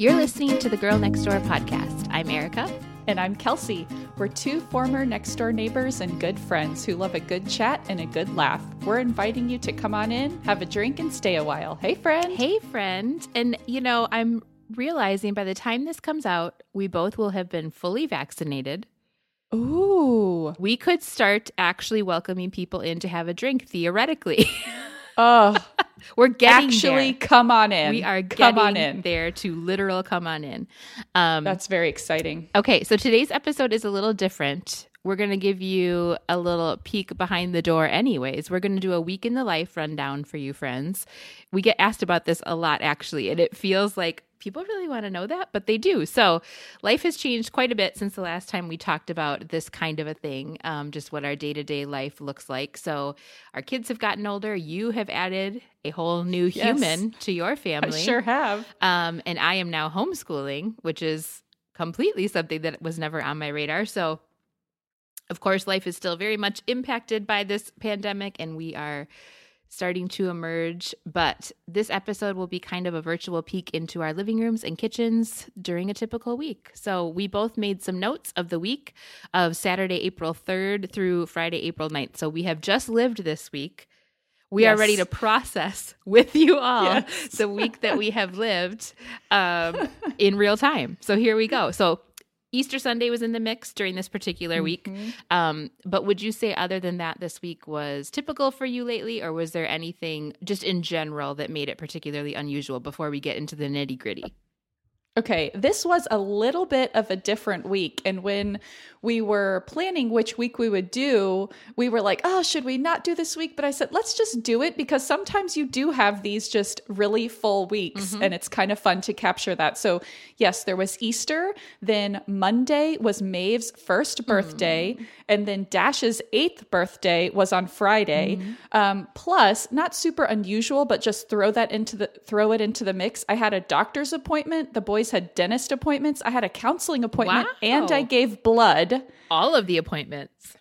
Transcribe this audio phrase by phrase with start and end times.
[0.00, 2.06] You're listening to the Girl Next Door podcast.
[2.08, 2.72] I'm Erica.
[3.06, 3.86] And I'm Kelsey.
[4.16, 8.00] We're two former next door neighbors and good friends who love a good chat and
[8.00, 8.64] a good laugh.
[8.86, 11.74] We're inviting you to come on in, have a drink, and stay a while.
[11.74, 12.32] Hey, friend.
[12.32, 13.28] Hey, friend.
[13.34, 14.42] And, you know, I'm
[14.74, 18.86] realizing by the time this comes out, we both will have been fully vaccinated.
[19.54, 20.54] Ooh.
[20.58, 24.48] We could start actually welcoming people in to have a drink, theoretically.
[25.22, 25.54] Oh,
[26.16, 27.28] We're getting actually, there.
[27.28, 27.90] come on in.
[27.90, 29.00] We are come getting on in.
[29.02, 30.66] there to literal come on in.
[31.14, 32.48] Um, That's very exciting.
[32.54, 34.88] Okay, so today's episode is a little different.
[35.02, 38.50] We're going to give you a little peek behind the door, anyways.
[38.50, 41.06] We're going to do a week in the life rundown for you, friends.
[41.52, 45.04] We get asked about this a lot, actually, and it feels like people really want
[45.04, 46.04] to know that, but they do.
[46.06, 46.42] So,
[46.82, 50.00] life has changed quite a bit since the last time we talked about this kind
[50.00, 52.76] of a thing, um, just what our day to day life looks like.
[52.76, 53.14] So,
[53.54, 54.56] our kids have gotten older.
[54.56, 56.64] You have added a whole new Yes.
[56.64, 58.02] human to your I family.
[58.02, 58.66] sure have.
[58.80, 61.42] Um, and I am now homeschooling, which is
[61.74, 63.84] completely something that was never on my radar.
[63.86, 64.20] So,
[65.30, 69.06] of course, life is still very much impacted by this pandemic, and we are
[69.70, 70.94] starting to emerge.
[71.06, 74.76] But this episode will be kind of a virtual peek into our living rooms and
[74.76, 76.70] kitchens during a typical week.
[76.74, 78.92] So, we both made some notes of the week
[79.32, 82.16] of Saturday, April 3rd through Friday, April 9th.
[82.18, 83.86] So, we have just lived this week.
[84.52, 87.28] We are ready to process with you all Yes.
[87.28, 88.92] the week that we have lived
[89.30, 90.96] um, in real time.
[91.00, 91.70] So here we go.
[91.70, 92.00] So
[92.52, 94.84] Easter Sunday was in the mix during this particular week.
[94.84, 95.12] Mhm.
[95.30, 99.22] Um, but would you say, other than that, this week was typical for you lately,
[99.22, 103.36] or was there anything just in general that made it particularly unusual before we get
[103.36, 104.34] into the nitty gritty?
[105.16, 108.00] Okay, this was a little bit of a different week.
[108.04, 108.60] And when
[109.02, 113.02] we were planning which week we would do, we were like, oh, should we not
[113.02, 113.56] do this week?
[113.56, 117.26] But I said, let's just do it because sometimes you do have these just really
[117.26, 118.22] full weeks mm-hmm.
[118.22, 119.78] and it's kind of fun to capture that.
[119.78, 120.00] So,
[120.36, 121.54] yes, there was Easter.
[121.82, 124.26] Then Monday was Maeve's first mm.
[124.26, 124.96] birthday.
[125.28, 128.36] And then Dash's eighth birthday was on Friday.
[128.36, 128.52] Mm-hmm.
[128.72, 132.92] Um, plus, not super unusual, but just throw that into the throw it into the
[132.92, 133.24] mix.
[133.28, 134.74] I had a doctor's appointment.
[134.74, 136.20] The boys had dentist appointments.
[136.26, 139.02] I had a counseling appointment, and I gave blood.
[139.30, 140.56] All of the appointments.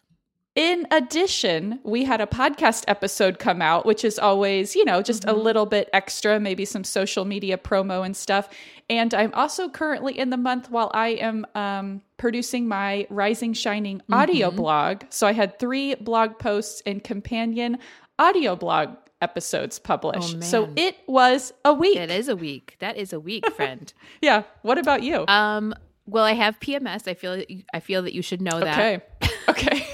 [0.55, 5.25] In addition, we had a podcast episode come out, which is always, you know, just
[5.25, 8.50] a little bit extra, maybe some social media promo and stuff.
[8.89, 14.01] And I'm also currently in the month while I am um, producing my Rising Shining
[14.11, 15.03] audio blog.
[15.09, 17.77] So I had three blog posts and companion
[18.17, 20.38] audio blog episodes published.
[20.38, 21.97] Oh, so it was a week.
[21.97, 22.75] It is a week.
[22.80, 23.91] That is a week, friend.
[24.22, 24.44] Yeah.
[24.62, 25.25] What about you?
[25.28, 25.74] um.
[26.06, 27.07] Well, I have PMS.
[27.07, 27.38] I feel.
[27.38, 28.80] that you- I feel that you should know that.
[28.80, 29.03] okay.
[29.50, 29.88] okay.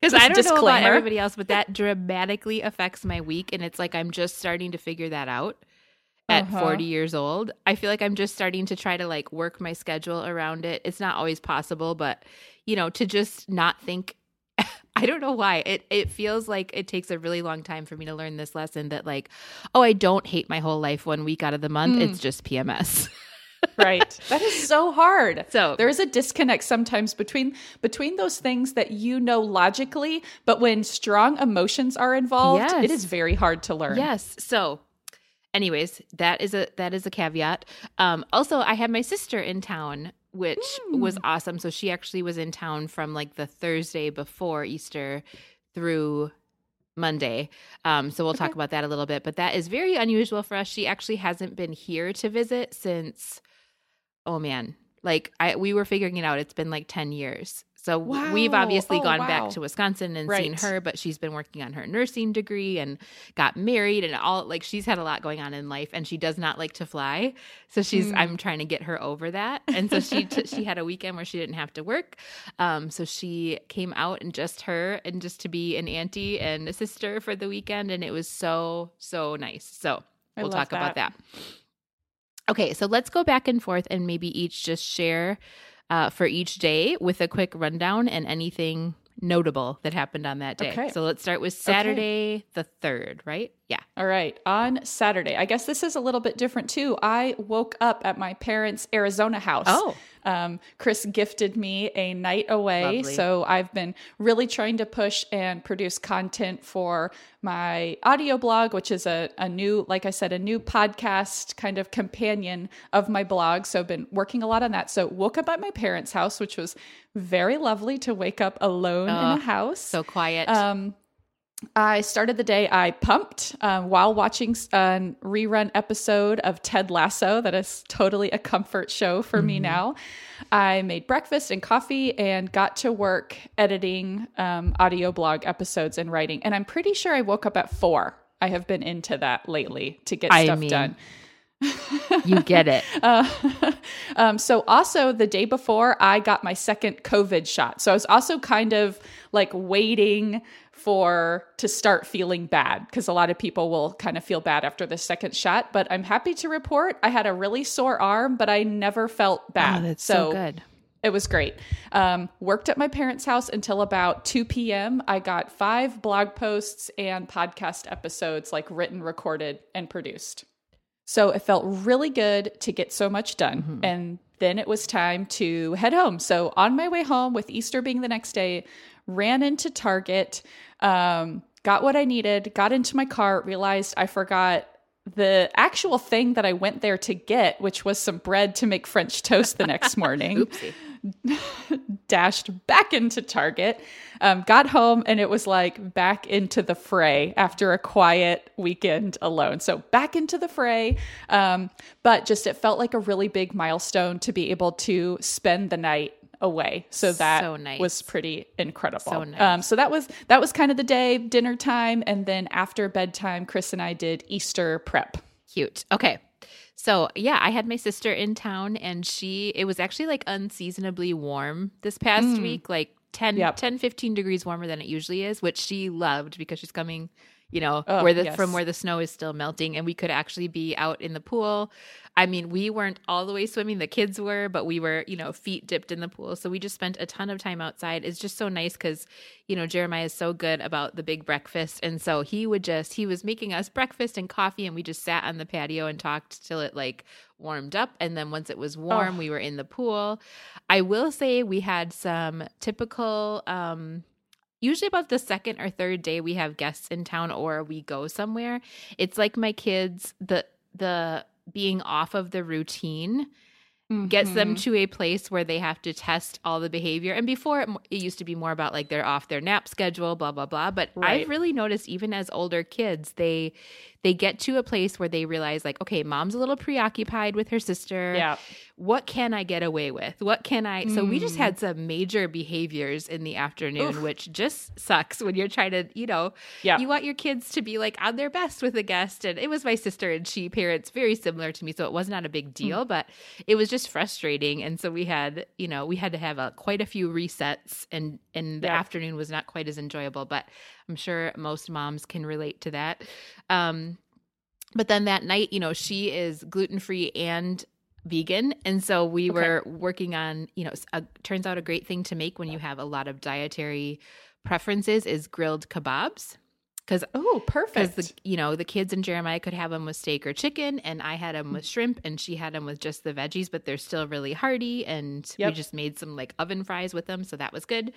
[0.00, 3.50] Because I don't know about everybody else, but that dramatically affects my week.
[3.52, 5.62] And it's like I'm just starting to figure that out
[6.30, 6.60] at Uh-huh.
[6.60, 7.50] 40 years old.
[7.66, 10.80] I feel like I'm just starting to try to like work my schedule around it.
[10.86, 12.24] It's not always possible, but
[12.64, 14.16] you know, to just not think
[14.96, 15.62] I don't know why.
[15.66, 18.54] It it feels like it takes a really long time for me to learn this
[18.54, 19.28] lesson that like,
[19.74, 21.96] oh, I don't hate my whole life one week out of the month.
[21.98, 22.08] Mm.
[22.10, 23.08] It's just PMS.
[23.76, 28.72] right that is so hard So- there is a disconnect sometimes between between those things
[28.72, 32.84] that you know logically but when strong emotions are involved Yes.
[32.84, 34.34] it is very hard to learn Yes.
[34.38, 34.80] So,
[35.52, 37.66] anyways, that is a that is a caveat.
[37.98, 41.58] Um, also, I had my sister in town, which was awesome.
[41.58, 45.22] So she actually was in town from like the Thursday before Easter
[45.74, 46.30] through
[46.96, 47.48] Monday.
[47.84, 49.24] Um, so we'll talk about that a little bit.
[49.24, 50.68] But that is very unusual for us.
[50.68, 53.40] She actually hasn't been here to visit since.
[54.26, 56.38] Oh man, like I we were figuring it out.
[56.38, 57.64] It's been like ten years.
[57.82, 59.26] So we've obviously Oh, gone wow.
[59.26, 62.98] back to Wisconsin and seen her, but she's been working on her nursing degree and
[63.36, 66.16] got married and all like she's had a lot going on in life and she
[66.18, 67.32] does not like to fly.
[67.68, 68.16] So she's Mm.
[68.18, 69.62] I'm trying to get her over that.
[69.68, 72.16] And so she t- she had a weekend where she didn't have to work.
[72.58, 76.68] Um so she came out and just her and just to be an auntie and
[76.68, 79.64] a sister for the weekend and it was so so nice.
[79.64, 80.02] So
[80.36, 81.14] I we'll talk about that.
[81.34, 81.40] that.
[82.50, 85.38] Okay, so let's go back and forth and maybe each just share
[85.90, 90.56] uh, for each day with a quick rundown and anything notable that happened on that
[90.56, 90.70] day.
[90.70, 90.88] Okay.
[90.90, 93.52] So let's start with Saturday the 3rd, right?
[93.70, 93.78] Yeah.
[93.96, 94.36] All right.
[94.46, 96.98] On Saturday, I guess this is a little bit different too.
[97.02, 99.66] I woke up at my parents' Arizona house.
[99.68, 99.96] Oh.
[100.24, 102.96] Um, Chris gifted me a night away.
[102.98, 103.14] Lovely.
[103.14, 107.12] So I've been really trying to push and produce content for
[107.42, 111.78] my audio blog, which is a, a new, like I said, a new podcast kind
[111.78, 113.66] of companion of my blog.
[113.66, 114.90] So I've been working a lot on that.
[114.90, 116.74] So woke up at my parents' house, which was
[117.14, 119.80] very lovely to wake up alone in Oh, a house.
[119.80, 120.48] So quiet.
[120.48, 120.94] Um,
[121.76, 127.40] I started the day, I pumped uh, while watching a rerun episode of Ted Lasso.
[127.40, 129.46] That is totally a comfort show for mm-hmm.
[129.46, 129.94] me now.
[130.50, 136.10] I made breakfast and coffee and got to work editing um, audio blog episodes and
[136.10, 136.42] writing.
[136.44, 138.16] And I'm pretty sure I woke up at four.
[138.40, 140.96] I have been into that lately to get I stuff mean, done.
[142.24, 142.84] you get it.
[143.02, 143.28] Uh,
[144.16, 147.80] um, so, also the day before, I got my second COVID shot.
[147.80, 148.98] So, I was also kind of
[149.32, 150.42] like waiting
[150.80, 154.64] for to start feeling bad because a lot of people will kind of feel bad
[154.64, 155.72] after the second shot.
[155.72, 159.42] But I'm happy to report I had a really sore arm, but I never felt
[159.48, 159.82] oh, bad.
[159.82, 160.62] Oh, that's so, so good.
[161.02, 161.54] It was great.
[161.92, 165.02] Um, worked at my parents' house until about 2 p.m.
[165.08, 170.44] I got five blog posts and podcast episodes, like written, recorded, and produced.
[171.06, 173.62] So it felt really good to get so much done.
[173.62, 173.84] Mm-hmm.
[173.84, 176.18] And then it was time to head home.
[176.18, 178.64] So on my way home, with Easter being the next day,
[179.16, 180.42] ran into Target,
[180.80, 184.66] um, got what I needed, got into my car, realized I forgot
[185.14, 188.86] the actual thing that I went there to get, which was some bread to make
[188.86, 190.46] French toast the next morning.
[192.08, 193.80] dashed back into Target,
[194.20, 199.16] um, got home, and it was like back into the fray after a quiet weekend
[199.22, 199.60] alone.
[199.60, 200.96] So back into the fray.
[201.28, 201.70] Um,
[202.02, 205.76] but just it felt like a really big milestone to be able to spend the
[205.76, 206.86] night away.
[206.90, 207.80] So that so nice.
[207.80, 209.12] was pretty incredible.
[209.12, 209.40] So, nice.
[209.40, 212.88] um, so that was that was kind of the day, dinner time, and then after
[212.88, 215.18] bedtime, Chris and I did Easter prep.
[215.52, 215.84] Cute.
[215.92, 216.18] Okay.
[216.76, 221.12] So, yeah, I had my sister in town and she it was actually like unseasonably
[221.12, 222.42] warm this past mm.
[222.42, 223.56] week, like 10 yep.
[223.56, 227.10] 10 15 degrees warmer than it usually is, which she loved because she's coming
[227.50, 228.36] you know, oh, where the yes.
[228.36, 231.20] from where the snow is still melting and we could actually be out in the
[231.20, 231.72] pool.
[232.16, 235.16] I mean, we weren't all the way swimming, the kids were, but we were, you
[235.16, 236.36] know, feet dipped in the pool.
[236.36, 238.04] So we just spent a ton of time outside.
[238.04, 239.06] It's just so nice cuz
[239.46, 242.94] you know, Jeremiah is so good about the big breakfast and so he would just
[242.94, 245.98] he was making us breakfast and coffee and we just sat on the patio and
[245.98, 247.04] talked till it like
[247.38, 249.18] warmed up and then once it was warm, oh.
[249.18, 250.20] we were in the pool.
[250.68, 254.04] I will say we had some typical um
[254.60, 258.06] usually about the second or third day we have guests in town or we go
[258.06, 258.60] somewhere
[258.98, 263.26] it's like my kids the the being off of the routine
[263.90, 264.06] mm-hmm.
[264.06, 264.62] gets them mm-hmm.
[264.62, 268.02] to a place where they have to test all the behavior and before it, it,
[268.02, 270.90] used to be more about like they're off their nap schedule blah blah blah but
[270.94, 271.22] right.
[271.22, 273.52] i've really noticed even as older kids they
[274.02, 277.48] they get to a place where they realize like okay mom's a little preoccupied with
[277.48, 278.36] her sister yeah
[278.76, 280.94] what can i get away with what can i mm.
[280.94, 281.60] so we just had mm.
[281.60, 284.02] some major behaviors in the afternoon Oof.
[284.02, 286.32] which just sucks when you're trying to you know
[286.62, 286.78] yeah.
[286.78, 289.50] you want your kids to be like on their best with a guest and it
[289.50, 292.28] was my sister and she parents very similar to me so it was not a
[292.28, 292.54] big mm.
[292.54, 292.88] deal mm.
[292.88, 293.06] but
[293.46, 296.52] it was just frustrating and so we had you know we had to have a,
[296.56, 298.78] quite a few resets and and the yeah.
[298.78, 300.46] afternoon was not quite as enjoyable but
[300.90, 303.02] I'm sure most moms can relate to that.
[303.48, 303.96] Um,
[304.74, 307.64] but then that night, you know, she is gluten free and
[308.04, 308.54] vegan.
[308.64, 309.38] And so we okay.
[309.38, 312.58] were working on, you know, a, turns out a great thing to make when you
[312.58, 314.00] have a lot of dietary
[314.44, 316.36] preferences is grilled kebabs.
[316.90, 317.94] Because oh, perfect.
[317.94, 321.00] Because you know the kids and Jeremiah could have them with steak or chicken, and
[321.00, 323.76] I had them with shrimp, and she had them with just the veggies, but they're
[323.76, 324.84] still really hearty.
[324.84, 325.50] And yep.
[325.50, 327.92] we just made some like oven fries with them, so that was good.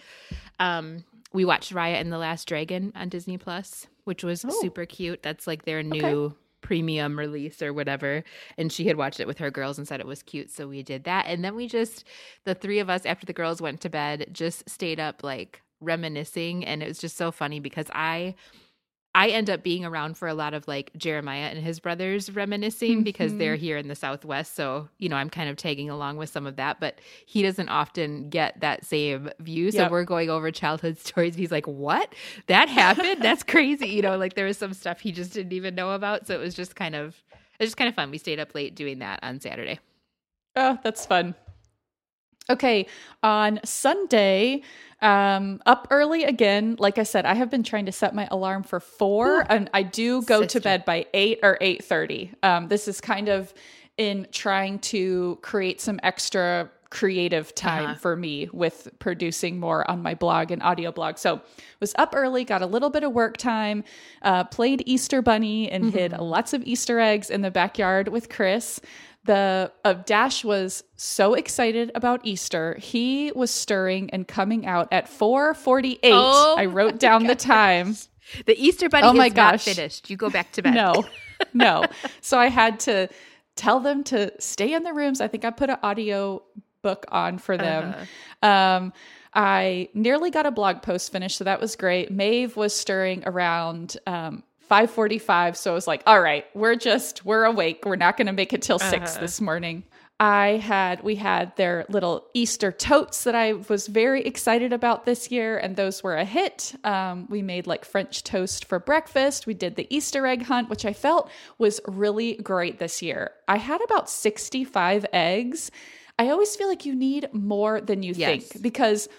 [0.59, 4.49] Um, we watched Raya and the Last Dragon on Disney Plus, which was oh.
[4.61, 5.23] super cute.
[5.23, 6.35] That's like their new okay.
[6.61, 8.23] premium release or whatever.
[8.57, 10.51] And she had watched it with her girls and said it was cute.
[10.51, 11.25] So we did that.
[11.27, 12.05] And then we just,
[12.45, 16.63] the three of us, after the girls went to bed, just stayed up like reminiscing.
[16.65, 18.35] And it was just so funny because I,
[19.15, 22.91] I end up being around for a lot of like Jeremiah and his brothers reminiscing
[22.91, 23.03] mm-hmm.
[23.03, 24.55] because they're here in the Southwest.
[24.55, 27.69] So, you know, I'm kind of tagging along with some of that, but he doesn't
[27.69, 29.71] often get that same view.
[29.71, 29.91] So yep.
[29.91, 31.35] we're going over childhood stories.
[31.35, 32.13] He's like, What?
[32.47, 33.17] That happened?
[33.21, 33.87] That's crazy.
[33.87, 36.25] You know, like there was some stuff he just didn't even know about.
[36.25, 38.09] So it was just kind of, it was just kind of fun.
[38.09, 39.79] We stayed up late doing that on Saturday.
[40.55, 41.35] Oh, that's fun.
[42.49, 42.87] Okay,
[43.21, 44.63] on Sunday,
[45.01, 46.75] um, up early again.
[46.77, 49.45] Like I said, I have been trying to set my alarm for four, Ooh.
[49.49, 50.59] and I do go Sister.
[50.59, 52.31] to bed by eight or eight thirty.
[52.43, 53.53] Um, this is kind of
[53.97, 57.95] in trying to create some extra creative time uh-huh.
[57.95, 61.17] for me with producing more on my blog and audio blog.
[61.17, 61.41] So
[61.79, 63.83] was up early, got a little bit of work time,
[64.21, 65.97] uh, played Easter Bunny and mm-hmm.
[65.97, 68.79] hid lots of Easter eggs in the backyard with Chris
[69.25, 72.75] the uh, Dash was so excited about Easter.
[72.79, 75.99] He was stirring and coming out at 4:48.
[76.03, 77.95] Oh I wrote down the time.
[78.45, 79.67] The Easter bunny oh my is gosh.
[79.67, 80.09] not finished.
[80.09, 80.73] You go back to bed.
[80.73, 81.05] No.
[81.53, 81.83] No.
[82.21, 83.09] so I had to
[83.55, 85.19] tell them to stay in their rooms.
[85.19, 86.41] I think I put an audio
[86.81, 87.93] book on for them.
[88.41, 88.47] Uh-huh.
[88.47, 88.93] Um,
[89.33, 92.11] I nearly got a blog post finished, so that was great.
[92.11, 97.45] Maeve was stirring around um, 5:45, so I was like, "All right, we're just we're
[97.45, 97.83] awake.
[97.85, 98.89] We're not going to make it till uh-huh.
[98.89, 99.83] 6 this morning."
[100.19, 105.31] I had we had their little Easter totes that I was very excited about this
[105.31, 106.75] year, and those were a hit.
[106.83, 109.47] Um, we made like French toast for breakfast.
[109.47, 113.31] We did the Easter egg hunt, which I felt was really great this year.
[113.47, 115.71] I had about 65 eggs.
[116.19, 118.47] I always feel like you need more than you yes.
[118.47, 119.09] think because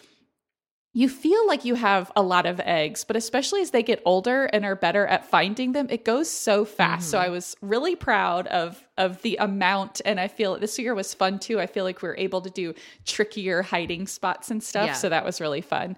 [0.97, 4.45] you feel like you have a lot of eggs, but especially as they get older
[4.45, 7.03] and are better at finding them, it goes so fast.
[7.03, 7.11] Mm-hmm.
[7.11, 11.13] So I was really proud of of the amount and I feel this year was
[11.13, 11.61] fun too.
[11.61, 12.75] I feel like we were able to do
[13.05, 14.93] trickier hiding spots and stuff, yeah.
[14.93, 15.97] so that was really fun.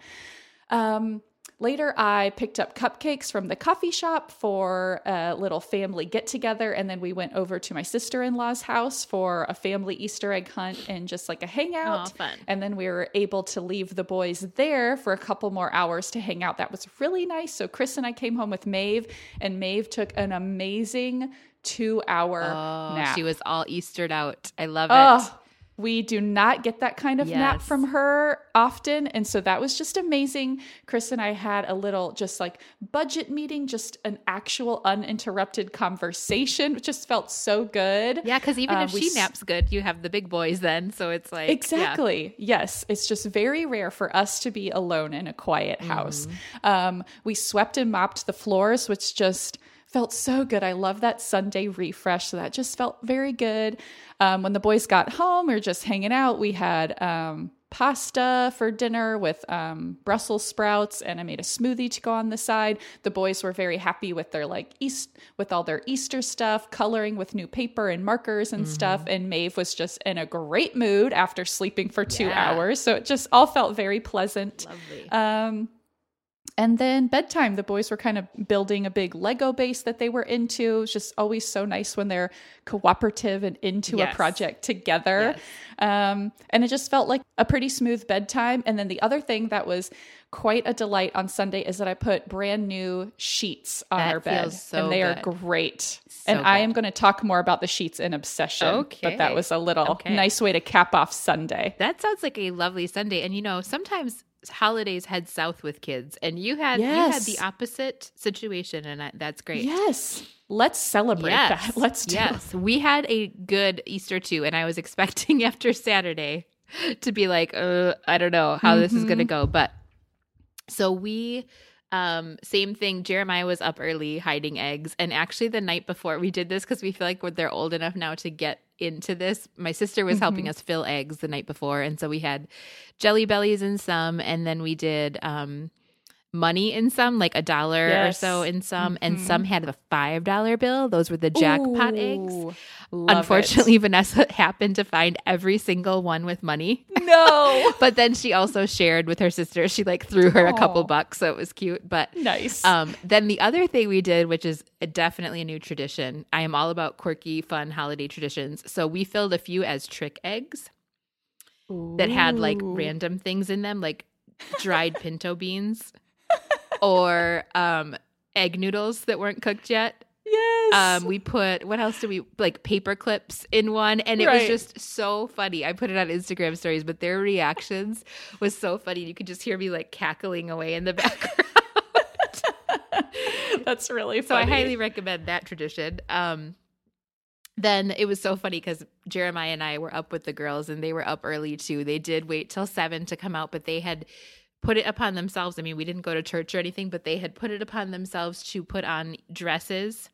[0.71, 1.23] Um
[1.59, 6.73] Later, I picked up cupcakes from the coffee shop for a little family get together.
[6.73, 10.35] And then we went over to my sister in law's house for a family Easter
[10.35, 12.13] egg hunt and just like a hangout.
[12.13, 12.39] Oh, fun.
[12.47, 16.11] And then we were able to leave the boys there for a couple more hours
[16.11, 16.59] to hang out.
[16.59, 17.55] That was really nice.
[17.55, 19.07] So Chris and I came home with Maeve,
[19.41, 21.33] and Maeve took an amazing
[21.63, 23.17] two hour oh, nap.
[23.17, 24.53] She was all Eastered out.
[24.59, 25.33] I love it.
[25.77, 27.37] We do not get that kind of yes.
[27.37, 29.07] nap from her often.
[29.09, 30.63] And so that was just amazing.
[30.87, 32.61] Chris and I had a little just like
[32.93, 38.23] budget meeting, just an actual uninterrupted conversation, which just felt so good.
[38.25, 40.93] Yeah, because even um, if she naps good, you have the big boys then.
[40.93, 41.51] So it's like.
[41.51, 42.35] Exactly.
[42.39, 42.61] Yeah.
[42.61, 42.85] Yes.
[42.89, 46.27] It's just very rare for us to be alone in a quiet house.
[46.65, 46.71] Mm.
[46.71, 50.63] Um, we swept and mopped the floors, which just felt so good.
[50.63, 52.27] I love that Sunday refresh.
[52.27, 53.81] So that just felt very good.
[54.21, 56.39] Um, when the boys got home, we were just hanging out.
[56.39, 61.91] We had um, pasta for dinner with um, Brussels sprouts, and I made a smoothie
[61.91, 62.79] to go on the side.
[63.03, 67.17] The boys were very happy with their like East with all their Easter stuff, coloring
[67.17, 68.73] with new paper and markers and mm-hmm.
[68.73, 69.05] stuff.
[69.07, 72.51] And Maeve was just in a great mood after sleeping for two yeah.
[72.51, 74.67] hours, so it just all felt very pleasant.
[74.67, 75.11] Lovely.
[75.11, 75.69] Um,
[76.59, 80.09] and then bedtime, the boys were kind of building a big Lego base that they
[80.09, 80.83] were into.
[80.83, 82.31] It's just always so nice when they're
[82.65, 84.13] cooperative and into yes.
[84.13, 85.37] a project together.
[85.37, 85.41] Yes.
[85.79, 88.63] Um, and it just felt like a pretty smooth bedtime.
[88.65, 89.91] And then the other thing that was
[90.31, 94.21] quite a delight on Sunday is that I put brand new sheets on that our
[94.21, 94.53] bed.
[94.53, 95.19] So and they good.
[95.19, 96.01] are great.
[96.09, 96.47] So and good.
[96.47, 98.69] I am going to talk more about the sheets in obsession.
[98.69, 98.99] Okay.
[99.03, 100.15] But that was a little okay.
[100.15, 101.75] nice way to cap off Sunday.
[101.79, 103.23] That sounds like a lovely Sunday.
[103.23, 106.97] And you know, sometimes holidays head south with kids and you had yes.
[106.97, 111.67] you had the opposite situation and I, that's great yes let's celebrate yes.
[111.67, 115.73] that let's do yes we had a good easter too and i was expecting after
[115.73, 116.47] saturday
[117.01, 118.83] to be like uh, i don't know how mm-hmm.
[118.83, 119.43] this is going to mm-hmm.
[119.43, 119.73] go but
[120.69, 121.47] so we
[121.93, 123.05] um, same thing.
[123.05, 124.97] Jeremiah was up early hiding eggs.
[124.99, 127.95] And actually, the night before we did this, because we feel like they're old enough
[127.95, 130.23] now to get into this, my sister was mm-hmm.
[130.23, 131.83] helping us fill eggs the night before.
[131.83, 132.49] And so we had
[132.99, 134.21] jelly bellies in some.
[134.21, 135.71] And then we did um,
[136.33, 138.09] money in some, like a dollar yes.
[138.09, 139.05] or so in some, mm-hmm.
[139.05, 140.89] and some had a five dollar bill.
[140.89, 142.57] Those were the jackpot Ooh, eggs.
[142.93, 143.79] Unfortunately, it.
[143.81, 146.87] Vanessa happened to find every single one with money.
[147.01, 149.67] No, but then she also shared with her sister.
[149.69, 150.51] She like threw her Aww.
[150.51, 151.89] a couple bucks, so it was cute.
[151.89, 152.65] But nice.
[152.65, 156.27] Um, then the other thing we did, which is a, definitely a new tradition.
[156.33, 158.71] I am all about quirky, fun holiday traditions.
[158.71, 160.71] So we filled a few as trick eggs.
[161.69, 161.97] Ooh.
[161.99, 164.05] That had like random things in them, like
[164.61, 165.93] dried pinto beans
[166.83, 167.97] or um,
[168.35, 170.05] egg noodles that weren't cooked yet.
[170.25, 170.75] Yes.
[170.75, 174.41] Um, we put what else did we like paper clips in one, and it right.
[174.41, 175.65] was just so funny.
[175.65, 178.05] I put it on Instagram stories, but their reactions
[178.41, 179.05] was so funny.
[179.05, 181.47] You could just hear me like cackling away in the background.
[183.65, 184.47] That's really funny.
[184.47, 186.01] So I highly recommend that tradition.
[186.09, 186.57] Um,
[187.57, 190.83] then it was so funny because Jeremiah and I were up with the girls, and
[190.83, 191.85] they were up early too.
[191.85, 194.07] They did wait till seven to come out, but they had
[194.67, 195.59] put it upon themselves.
[195.59, 197.93] I mean, we didn't go to church or anything, but they had put it upon
[197.93, 200.11] themselves to put on dresses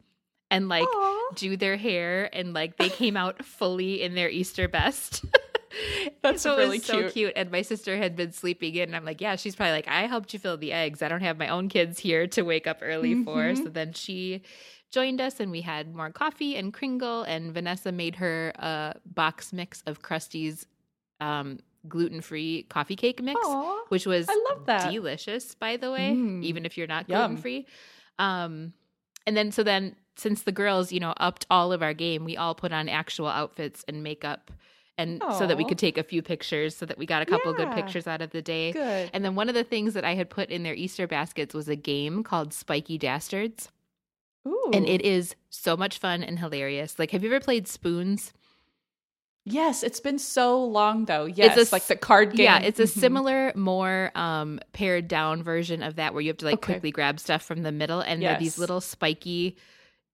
[0.51, 1.37] and like Aww.
[1.37, 5.25] do their hair and like they came out fully in their Easter best.
[6.23, 7.13] That's so really so cute.
[7.15, 7.33] cute.
[7.35, 10.03] And my sister had been sleeping in, and I'm like, yeah, she's probably like, I
[10.03, 11.01] helped you fill the eggs.
[11.01, 13.25] I don't have my own kids here to wake up early mm-hmm.
[13.25, 13.57] for.
[13.57, 14.43] So then she
[14.91, 19.55] joined us, and we had more coffee and Kringle, and Vanessa made her a box
[19.55, 20.67] mix of Krusteaz
[21.23, 24.93] um, gluten free coffee cake mix, Aww, which was I love that.
[24.93, 27.67] delicious, by the way, mm, even if you're not gluten free.
[28.19, 28.73] Um,
[29.27, 32.37] and then so then since the girls, you know, upped all of our game, we
[32.37, 34.51] all put on actual outfits and makeup
[34.99, 35.39] and Aww.
[35.39, 37.65] so that we could take a few pictures so that we got a couple yeah.
[37.65, 38.73] good pictures out of the day.
[38.73, 39.11] Good.
[39.13, 41.69] And then one of the things that I had put in their Easter baskets was
[41.69, 43.71] a game called Spiky Dastards.
[44.47, 44.71] Ooh.
[44.73, 46.99] And it is so much fun and hilarious.
[46.99, 48.33] Like have you ever played spoons?
[49.45, 51.25] Yes, it's been so long though.
[51.25, 52.45] Yes, It's a like the card game.
[52.45, 52.89] Yeah, it's a Mhm.
[53.01, 56.63] similar, more um, pared down version of that where you have to like Okay.
[56.63, 59.57] quickly grab stuff from the middle, and they're these little spiky,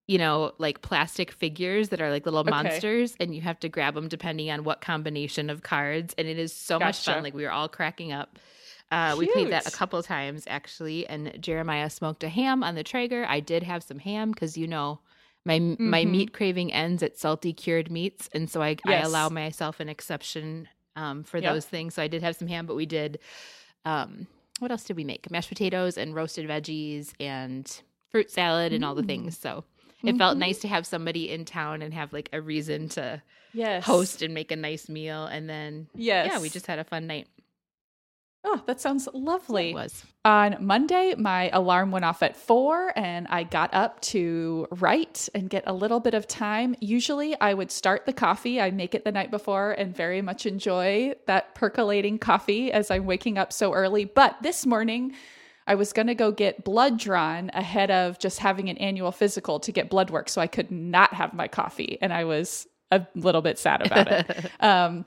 [0.09, 2.51] you know, like plastic figures that are like little Okay.
[2.51, 6.39] monsters, and you have to grab them depending on what combination of cards, and it
[6.39, 7.23] is so much fun.
[7.23, 8.39] Like we were all cracking up.
[8.91, 12.85] Uh, we played that a couple times actually, and Jeremiah smoked a ham on the
[12.85, 13.27] Traeger.
[13.29, 15.01] I did have some ham because you know
[15.45, 16.11] my my Mhm.
[16.11, 20.69] meat craving ends at salty cured meats, and so I, I allow myself an exception
[20.97, 21.53] um, for Yep.
[21.55, 21.95] those things.
[21.95, 23.21] So I did have some ham, but we did.
[23.85, 24.27] Um,
[24.59, 25.31] what else did we make?
[25.31, 27.81] Mashed potatoes and roasted veggies and
[28.11, 29.07] fruit salad and all the Mm.
[29.07, 29.39] things.
[29.39, 29.65] So
[30.03, 30.41] it felt Mhm.
[30.41, 33.85] nice to have somebody in town and have like a reason to yes.
[33.85, 35.27] host and make a nice meal.
[35.27, 36.31] And then Yes.
[36.33, 37.29] yeah, we just had a fun night.
[38.51, 39.71] Oh, that sounds lovely.
[39.71, 40.07] It was.
[40.25, 45.51] On Monday, my alarm went off at four, and I got up to write and
[45.51, 46.75] get a little bit of time.
[46.81, 48.59] Usually, I would start the coffee.
[48.59, 53.05] I make it the night before and very much enjoy that percolating coffee as I'm
[53.05, 54.07] waking up so early.
[54.07, 55.13] But this morning,
[55.67, 59.61] I was going to go get blood drawn ahead of just having an annual physical
[59.61, 60.31] to get blood work.
[60.31, 61.99] So I could not have my coffee.
[62.01, 64.51] And I was a little bit sad about it.
[64.61, 65.05] Um,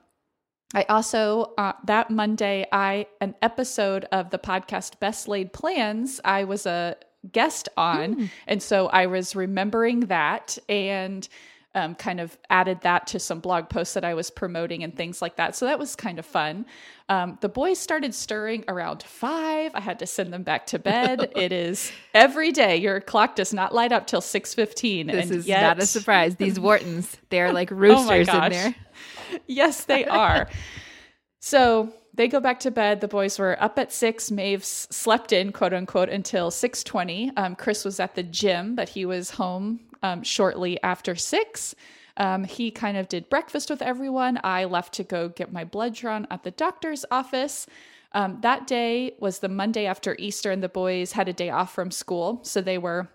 [0.73, 6.21] I also uh, that Monday, I an episode of the podcast Best Laid Plans.
[6.23, 6.95] I was a
[7.31, 11.27] guest on, and so I was remembering that and
[11.73, 15.21] um, kind of added that to some blog posts that I was promoting and things
[15.21, 15.55] like that.
[15.55, 16.65] So that was kind of fun.
[17.07, 19.71] Um, the boys started stirring around five.
[19.73, 21.31] I had to send them back to bed.
[21.35, 22.77] it is every day.
[22.77, 25.07] Your clock does not light up till six fifteen.
[25.07, 26.35] This and is yet, not a surprise.
[26.35, 28.75] These Whartons, they're like Oh roosters in there.
[29.47, 30.49] yes, they are.
[31.39, 33.01] so they go back to bed.
[33.01, 34.31] The boys were up at six.
[34.31, 37.31] Maeve slept in, quote unquote, until six twenty.
[37.37, 41.73] Um, Chris was at the gym, but he was home um, shortly after six.
[42.17, 44.39] Um, he kind of did breakfast with everyone.
[44.43, 47.65] I left to go get my blood drawn at the doctor's office.
[48.11, 51.73] Um, that day was the Monday after Easter, and the boys had a day off
[51.73, 53.09] from school, so they were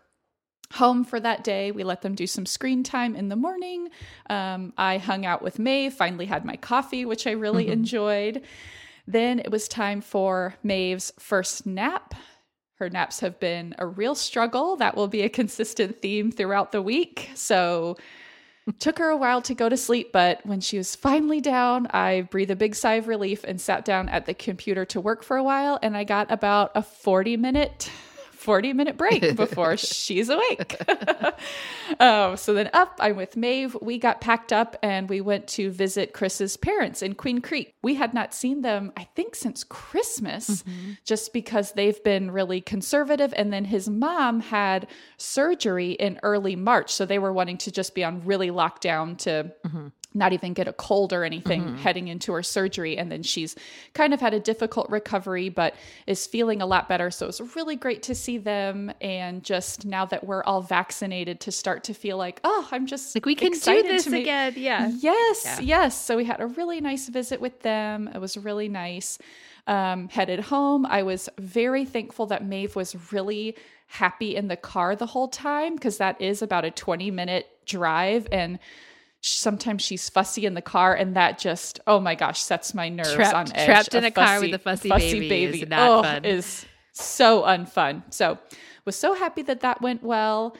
[0.73, 1.71] home for that day.
[1.71, 3.89] We let them do some screen time in the morning.
[4.29, 8.43] Um, I hung out with Maeve, finally had my coffee, which I really enjoyed.
[9.07, 12.15] Then it was time for Maeve's first nap.
[12.75, 14.77] Her naps have been a real struggle.
[14.77, 17.31] That will be a consistent theme throughout the week.
[17.35, 17.97] So,
[18.81, 22.23] took her a while to go to sleep, but when she was finally down, I
[22.23, 25.37] breathed a big sigh of relief and sat down at the computer to work for
[25.37, 25.79] a while.
[25.83, 27.91] And I got about a 40 minute
[28.37, 30.77] 40 minute break before she's awake.
[32.01, 33.77] um, so then up, I'm with Maeve.
[33.81, 37.75] We got packed up and we went to visit Chris's parents in Queen Creek.
[37.83, 40.65] We had not seen them, I think, since Christmas,
[41.05, 43.33] just because they've been really conservative.
[43.37, 46.93] And then his mom had surgery in early March.
[46.93, 49.53] So they were wanting to just be on really lockdown to
[50.17, 52.97] not even get a cold or anything heading into her surgery.
[52.97, 53.55] And then she's
[53.93, 55.75] kind of had a difficult recovery, but
[56.07, 57.11] is feeling a lot better.
[57.11, 58.91] So it's really great to see them.
[59.01, 63.15] And just now that we're all vaccinated, to start to feel like, oh, I'm just
[63.15, 64.55] Like we can do this again.
[64.57, 64.91] Yeah.
[64.99, 65.61] Yes, Yeah.
[65.61, 66.01] yes.
[66.01, 68.09] So we had a really nice visit with them.
[68.15, 69.19] It was really nice.
[69.69, 70.87] Um, headed home.
[70.87, 73.57] I was very thankful that Maeve was really
[73.89, 78.29] happy in the car the whole time because that is about a 20 minute drive.
[78.31, 78.59] And
[79.35, 83.15] sometimes she's fussy in the car, and that just, oh my gosh, sets my nerves
[83.15, 83.67] Trapped- on edge.
[83.67, 84.89] trapped in a car with a fussy
[85.29, 86.25] baby is not oh, fun.
[86.25, 88.03] Is so unfun.
[88.11, 88.39] So
[88.85, 90.57] was so happy that that went well.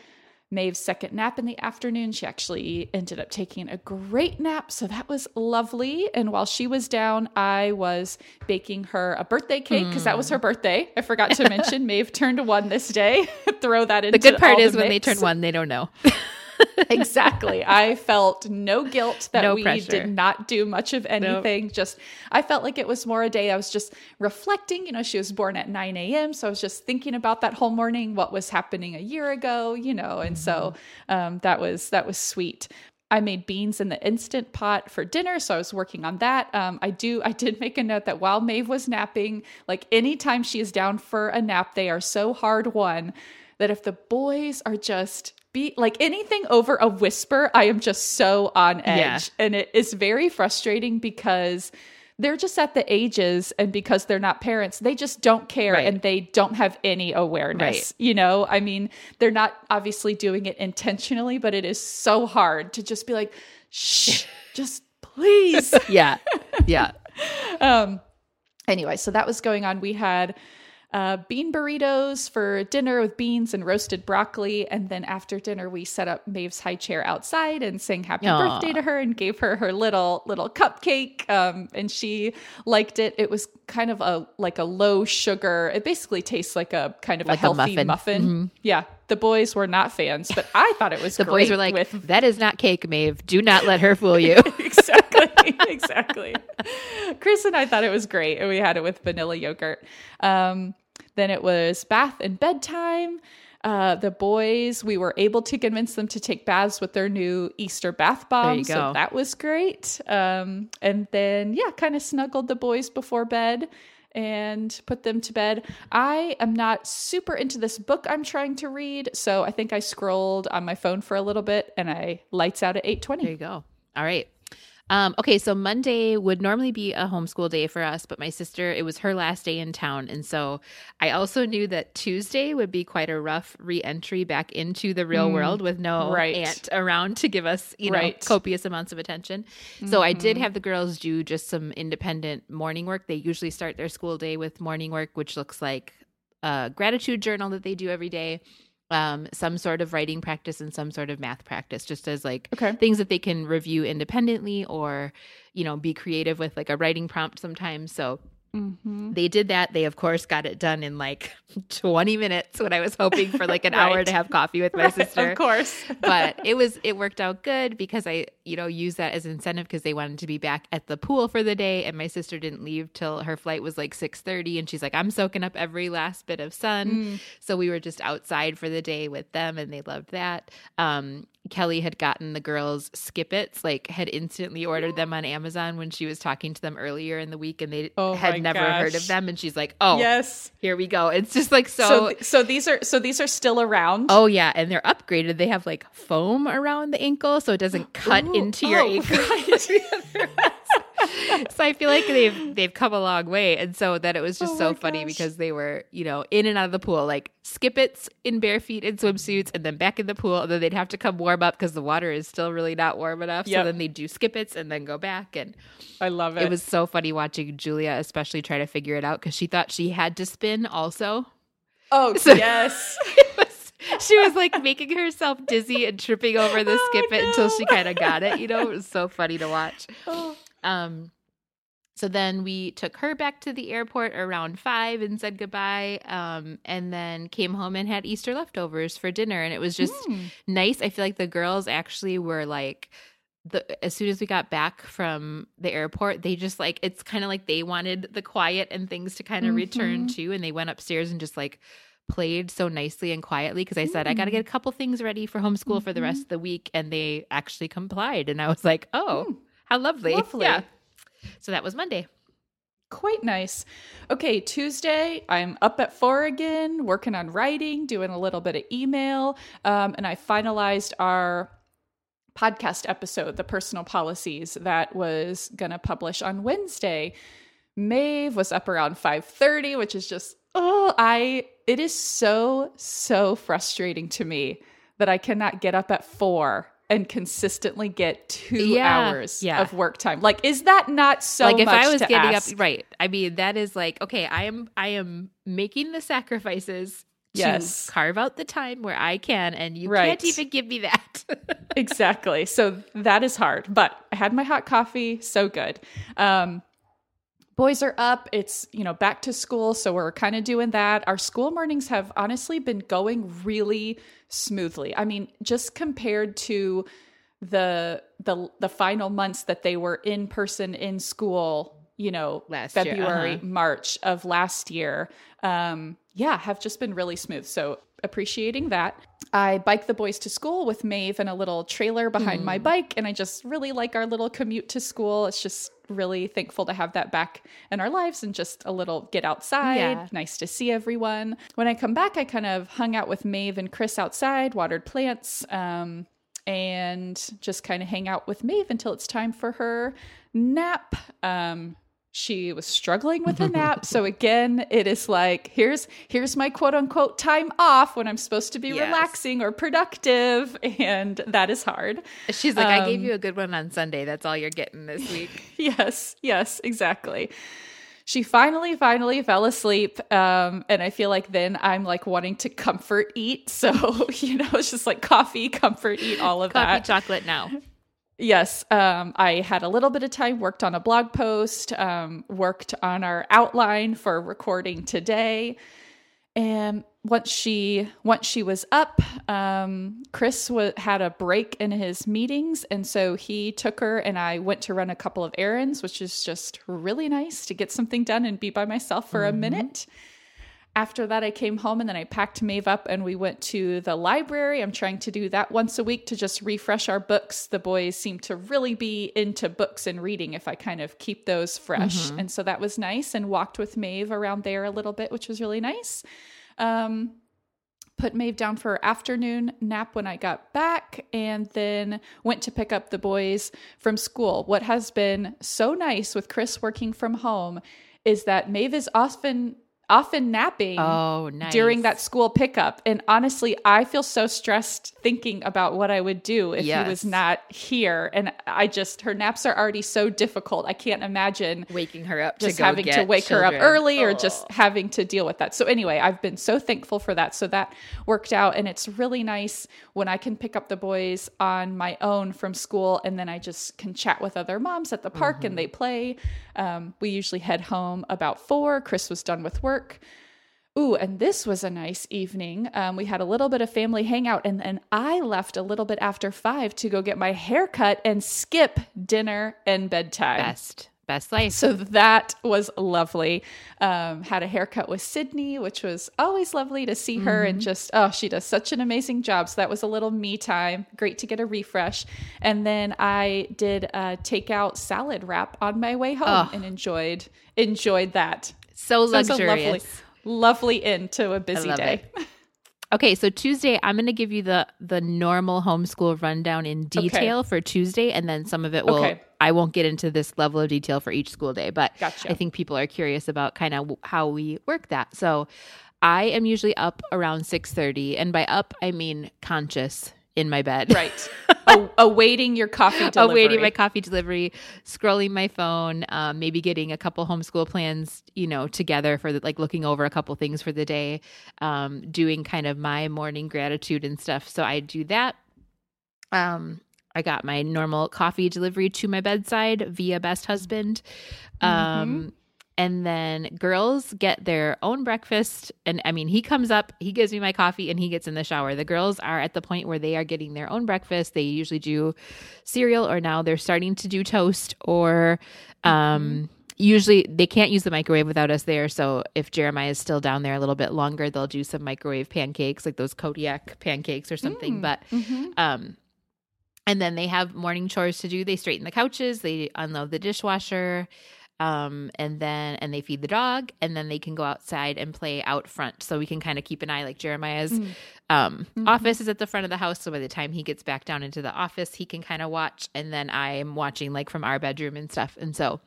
[0.49, 2.13] Maeve's second nap in the afternoon.
[2.13, 4.71] She actually ended up taking a great nap.
[4.71, 6.09] So that was lovely.
[6.15, 10.29] And while she was down, I was baking her a birthday cake because that was
[10.29, 10.35] Hmm.
[10.35, 10.89] her birthday.
[10.97, 13.29] I forgot to mention Maeve turned one this day.
[13.61, 15.89] Throw that into The good part the is when they turn one, they don't know.
[16.91, 17.65] exactly.
[17.65, 19.91] I felt no guilt that No we pressure.
[19.91, 21.71] did not do much of anything.
[21.71, 21.99] Just,
[22.33, 24.87] I felt like it was more a day I was just reflecting.
[24.87, 26.33] You know, she was born at 9 a.m.
[26.33, 29.75] So I was just thinking about that whole morning, what was happening a year ago,
[29.75, 30.75] you know, and so
[31.09, 32.69] um, that was, that was sweet.
[33.11, 36.53] I made beans in the instant pot for dinner, so I was working on that.
[36.53, 40.43] Um, I do, I did make a note that while Maeve was napping, like anytime
[40.43, 43.13] she is down for a nap, they are so hard won
[43.59, 48.13] that if the boys are just be like anything over a whisper, I am just
[48.13, 48.99] so on edge.
[48.99, 49.45] Yeah.
[49.47, 51.73] And it is very frustrating because
[52.19, 55.87] they're just at the ages and because they're not parents, they just don't care Right.
[55.87, 57.77] and they don't have any awareness.
[57.77, 57.93] Right.
[57.97, 62.75] You know, I mean, they're not obviously doing it intentionally, but it is so hard
[62.75, 63.33] to just be like,
[63.71, 65.73] shh, just please.
[65.89, 66.19] yeah.
[66.67, 66.93] Yeah.
[67.63, 67.99] um
[68.69, 70.35] anyway so that was going on we had
[70.97, 74.67] uh, bean burritos for dinner with beans and roasted broccoli.
[74.71, 78.39] And then after dinner, we set up Maeve's high chair outside and sang happy Aw.
[78.61, 81.29] birthday to her and gave her her little little cupcake.
[81.29, 82.33] Um, and she
[82.65, 83.15] liked it.
[83.19, 85.71] It was kind of a like a low sugar.
[85.75, 87.87] It basically tastes like a kind of Like a a healthy muffin.
[87.87, 88.23] muffin.
[88.23, 88.45] Mm-hmm.
[88.63, 91.75] Yeah, the boys were not fans, but I thought it was The boys were like,
[91.75, 93.27] with "That is not cake, Maeve.
[93.27, 96.35] Do not let her fool you." exactly exactly
[97.21, 99.85] chris and i thought it was great and we had it with vanilla yogurt
[100.21, 100.75] um,
[101.17, 103.21] then it was bath and bedtime
[103.65, 107.51] uh, the boys we were able to convince them to take baths with their new
[107.59, 112.55] easter bath bomb so that was great um, and then yeah kind of snuggled the
[112.55, 113.69] boys before bed
[114.17, 115.65] and put them to bed.
[115.93, 119.79] I am not super into this book I'm trying to read, so I think I
[119.79, 123.23] scrolled on my phone for a little bit and I lights out at 8:20.
[123.23, 123.63] There you go.
[123.95, 124.27] All right.
[124.89, 128.73] Um, okay, so Monday would normally be a homeschool day for us, but my sister,
[128.73, 130.09] it was her last day in town.
[130.09, 130.61] And so
[131.01, 135.05] I also knew that Tuesday would be quite a rough re entry back into the
[135.05, 136.37] real world with no right.
[136.37, 138.25] aunt around to give us, you know, Right.
[138.25, 139.45] copious amounts of attention.
[139.87, 143.09] So I did have the girls do just some independent morning work.
[143.09, 145.95] They usually start their school day with morning work, which looks like
[146.45, 148.41] a gratitude journal that they do every day.
[148.89, 152.49] Um, some sort of writing practice and some sort of math practice, just as like
[152.53, 152.73] Okay.
[152.73, 155.13] things that they can review independently or
[155.55, 158.21] you know be creative with like a writing prompt sometimes so
[158.55, 159.13] Mm-hmm.
[159.13, 159.73] they did that.
[159.73, 161.33] They of course got it done in like
[161.69, 164.91] 20 minutes when i was hoping for like an hour to have coffee with my
[164.91, 165.85] sister Of course.
[166.01, 169.65] but it was it worked out good because I you know used that as incentive
[169.67, 172.39] because they wanted to be back at the pool for the day and my sister
[172.39, 175.89] didn't leave till her flight was like 6:30 and she's like I'm soaking up every
[175.89, 177.21] last bit of sun.
[177.41, 180.51] So we were just outside for the day with them and they loved that.
[180.79, 185.91] Um Kelly had gotten the girls Skip-Its like had instantly ordered them on Amazon when
[185.91, 188.95] she was talking to them earlier in the week and they Oh had never heard
[188.95, 190.51] of them and she's like oh yes.
[190.59, 194.07] here we go it's just like So, so these are so these are still around.
[194.09, 195.37] Oh yeah, and they're upgraded.
[195.37, 198.89] They have like foam around the ankle so it doesn't cut Ooh, into your oh,
[198.89, 199.17] ankle.
[200.15, 200.31] right.
[201.51, 204.39] so I feel like they've they've come a long way, and so that it was
[204.39, 205.13] just Oh so funny gosh.
[205.13, 208.59] because they were you know in and out of the pool like Skip-Its in bare
[208.61, 211.19] feet in swimsuits, and then back in the pool, and then they'd have to come
[211.19, 213.47] warm up because the water is still really not warm enough.
[213.47, 215.55] So then they'd do Skip-Its and then go back, and
[216.01, 216.43] I love it.
[216.45, 219.71] it was so funny watching Julia especially try to figure it out because she thought
[219.71, 221.27] she had to spin also.
[221.93, 222.99] oh so- yes.
[224.01, 227.65] She was like making herself dizzy and tripping over the Oh, skip it until she
[227.67, 228.41] kind of got it.
[228.41, 229.87] You know, it was so funny to watch.
[230.09, 230.35] Oh.
[230.67, 231.11] Um,
[231.97, 235.99] so then we took her back to the airport around five and said goodbye.
[236.05, 239.95] Um, and then came home and had Easter leftovers for dinner, and it was just
[240.09, 240.31] Mm.
[240.47, 240.83] nice.
[240.83, 242.91] I feel like the girls actually were like.
[243.49, 247.23] The, as soon as we got back from the airport, they just like it's kind
[247.23, 250.51] of like they wanted the quiet and things to kind of return to, and they
[250.51, 251.61] went upstairs and just like
[252.09, 254.33] played so nicely and quietly because I said I got to Mm.
[254.33, 257.25] get a couple things ready for homeschool for the rest of the week, and they
[257.31, 259.37] actually complied, and I was like, oh, Mm.
[259.67, 260.47] How lovely, Lovely.
[260.47, 260.63] yeah.
[261.41, 262.07] So that was Monday.
[262.89, 263.65] Quite nice.
[264.11, 268.63] Okay, Tuesday, I'm up at four again, working on writing, doing a little bit of
[268.71, 271.51] email, um, and I finalized our
[272.39, 277.15] podcast episode, the personal policies that was gonna publish on Wednesday.
[277.77, 284.09] Maeve was up around 5:30, which is just oh, I it is so so frustrating
[284.11, 284.63] to me
[284.99, 289.61] that I cannot get up at 4 and consistently get 2 Yeah, hours yeah.
[289.61, 290.21] of work time.
[290.21, 292.53] Like is that not so like if I was getting ask?
[292.53, 297.05] up right, I mean that is like okay, I am I am making the sacrifices
[297.35, 297.87] Yes.
[297.87, 300.09] to carve out the time where I can, and you Right.
[300.09, 301.25] can't even give me that.
[301.77, 302.47] exactly.
[302.47, 305.79] So that is hard, but I had my hot coffee, so good.
[306.17, 306.63] Um,
[307.57, 308.29] boys are up.
[308.33, 311.05] It's, you know, back to school, so we're kind of doing that.
[311.07, 314.97] Our school mornings have honestly been going really smoothly.
[314.97, 316.85] I mean, just compared to
[317.41, 322.77] the the the final months that they were in person in school, you know, Last
[322.77, 323.47] year, February, uh-huh.
[323.47, 325.11] March of last year.
[325.43, 327.45] Um, yeah, have just been really smooth.
[327.45, 328.99] So appreciating that.
[329.33, 332.47] I bike the boys to school with Maeve and a little trailer behind Hmm.
[332.47, 335.27] my bike, and I just really like our little commute to school.
[335.27, 339.09] It's just really thankful to have that back in our lives and just a little
[339.13, 339.77] get outside.
[339.77, 340.09] Yeah.
[340.13, 341.37] Nice to see everyone.
[341.55, 344.85] When I come back, I kind of hung out with Maeve and Chris outside, watered
[344.85, 345.45] plants.
[345.51, 346.07] Um,
[346.47, 349.95] and just kind of hang out with Maeve until it's time for her
[350.33, 350.95] nap.
[351.23, 351.77] Um,
[352.19, 356.73] she was struggling with her nap, so again, it is like here's here's my quote
[356.75, 358.87] unquote time off when I'm supposed to be Yes.
[358.87, 362.01] relaxing or productive, and that is hard.
[362.31, 364.07] She's like, I gave Um, you a good one on Sunday.
[364.07, 365.31] That's all you're getting this week.
[365.59, 367.31] Yes, yes, exactly.
[368.07, 370.01] she finally, finally fell asleep.
[370.13, 373.51] Um, and I feel like then I'm like wanting to comfort eat.
[373.51, 373.73] So,
[374.21, 376.65] you know, it's just like coffee, comfort eat, all of that.
[376.67, 376.85] Coffee, that.
[376.87, 377.51] chocolate now.
[378.19, 382.25] Yes, um, I had a little bit of time, worked on a blog post, um,
[382.29, 385.59] worked on our outline for recording today.
[386.35, 392.07] And once she once she was up, um, Chris w- had a break in his
[392.07, 395.83] meetings, and so he took her and I went to run a couple of errands,
[395.83, 399.33] which is just really nice to get something done and be by myself for a
[399.33, 399.87] minute.
[400.77, 403.81] After that, I came home and then I packed Maeve up and we went to
[403.81, 404.63] the library.
[404.63, 407.47] I'm trying to do that once a week to just refresh our books.
[407.47, 411.25] The boys seem to really be into books and reading if I kind of keep
[411.25, 412.11] those fresh.
[412.19, 415.29] And so that was nice and walked with Maeve around there a little bit, which
[415.29, 416.03] was really nice.
[416.59, 417.15] Um,
[417.97, 422.71] put Maeve down for afternoon nap when I got back, and then went to pick
[422.71, 424.45] up the boys from school.
[424.45, 427.61] What has been so nice with Chris working from home
[428.05, 429.57] is that Maeve is often
[429.89, 431.53] often napping Oh, nice.
[431.53, 432.83] during that school pickup.
[432.85, 437.05] And honestly, I feel so stressed thinking about what I would do if he was
[437.05, 438.11] not here.
[438.13, 440.67] And I just, her naps are already so difficult.
[440.67, 443.63] I can't imagine waking her up just to having to wake her up children.
[443.71, 444.15] early or Oh.
[444.15, 445.55] just having to deal with that.
[445.55, 447.35] So anyway, I've been so thankful for that.
[447.35, 447.73] So that
[448.07, 451.97] worked out and it's really nice when I can pick up the boys on my
[452.01, 455.37] own from school and then I just can chat with other moms at the park
[455.39, 455.47] Mm-hmm.
[455.47, 456.17] and they play.
[456.57, 458.81] Um, we usually head home about 4.
[458.81, 460.01] Chris was done with work.
[460.79, 462.69] Ooh, and this was a nice evening.
[462.75, 465.87] Um, we had a little bit of family hangout, and then I left a little
[465.87, 470.39] bit after five to go get my hair cut and skip dinner and bedtime.
[470.39, 471.53] best best life.
[471.53, 473.43] So that was lovely.
[473.81, 477.91] Um, had a haircut with Sydney, which was always lovely to see her and just,
[477.95, 479.49] oh, she does such an amazing job.
[479.49, 480.87] So that was a little me time.
[480.97, 482.05] Great to get a refresh.
[482.43, 486.51] And then I did a takeout salad wrap on my way home Oh.
[486.53, 488.53] and enjoyed enjoyed that.
[488.75, 490.03] so So it was a luxurious.
[490.25, 492.03] lovely, lovely end to a busy day.
[492.93, 497.43] Okay, so Tuesday, I'm going to give you the the normal homeschool rundown in detail
[497.43, 498.97] for Tuesday, and then some of it will.
[499.05, 499.21] Okay.
[499.41, 502.31] I won't get into this level of detail for each school day, but Gotcha.
[502.31, 505.15] I think people are curious about kind of how we work that.
[505.15, 505.49] So,
[506.03, 510.61] I am usually up around six thirty, and by up I mean conscious in my
[510.61, 511.29] bed, Right.
[511.67, 513.41] A- awaiting your coffee delivery.
[513.43, 514.53] awaiting my coffee delivery,
[514.85, 519.41] scrolling my phone, um, maybe getting a couple homeschool plans, you know, together for the,
[519.43, 521.23] like looking over a couple things for the day,
[521.63, 524.47] um, doing kind of my morning gratitude and stuff.
[524.47, 525.37] So I do that.
[526.33, 526.83] Um,
[527.17, 531.01] I got my normal coffee delivery to my bedside via Best Husband.
[531.63, 532.33] Um,
[532.79, 535.73] and then girls get their own breakfast.
[535.87, 538.35] And I mean, he comes up, he gives me my coffee, and he gets in
[538.35, 538.75] the shower.
[538.75, 541.33] The girls are at the point where they are getting their own breakfast.
[541.33, 542.15] They usually do
[542.65, 545.39] cereal, or now they're starting to do toast, or
[545.85, 548.91] um, usually they can't use the microwave without us there.
[548.91, 552.29] So if Jeremiah is still down there a little bit longer, they'll do some microwave
[552.29, 554.83] pancakes, like those Kodiak pancakes or something.
[554.83, 555.53] But Mhm.
[555.57, 555.97] um,
[556.87, 558.45] and then they have morning chores to do.
[558.45, 561.09] They straighten the couches, they unload the dishwasher,
[561.59, 565.15] um, and then and they feed the dog, and then they can go outside and
[565.15, 566.03] play out front.
[566.03, 567.05] So we can kind of keep an eye.
[567.05, 567.95] Like Jeremiah's Mm.
[568.29, 568.89] um, Mhm.
[568.89, 571.05] office is at the front of the house, so by the time he gets back
[571.05, 574.45] down into the office, he can kind of watch, and then I'm watching like from
[574.45, 575.37] our bedroom and stuff.
[575.41, 575.81] And so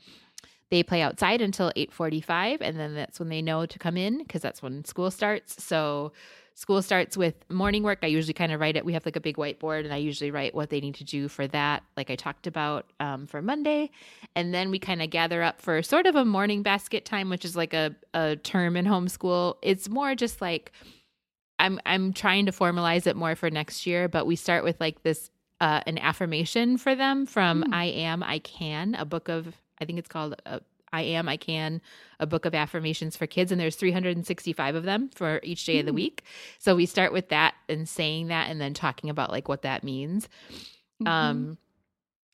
[0.71, 4.41] they play outside until 8:45 and then that's when they know to come in because
[4.41, 5.63] that's when school starts.
[5.63, 6.13] So
[6.53, 7.99] school starts with morning work.
[8.03, 8.85] I usually kind of write it.
[8.85, 11.27] We have like a big whiteboard and I usually write what they need to do
[11.27, 13.91] for that, like I talked about um, for Monday.
[14.35, 17.45] And then we kind of gather up for sort of a morning basket time, which
[17.45, 19.55] is like a, a term in homeschool.
[19.61, 20.71] It's more just like
[21.59, 25.03] I'm I'm trying to formalize it more for next year, but we start with like
[25.03, 25.29] this
[25.61, 27.73] uh, an affirmation for them from Hmm.
[27.73, 30.59] I am I can, a book of I think it's called uh,
[30.91, 31.81] I am I can,
[32.19, 35.85] a book of affirmations for kids, and there's 365 of them for each day of
[35.85, 35.95] the Hmm.
[35.95, 36.23] week.
[36.57, 39.83] So we start with that and saying that, and then talking about like what that
[39.83, 40.27] means.
[41.01, 41.07] Mhm.
[41.07, 41.57] Um,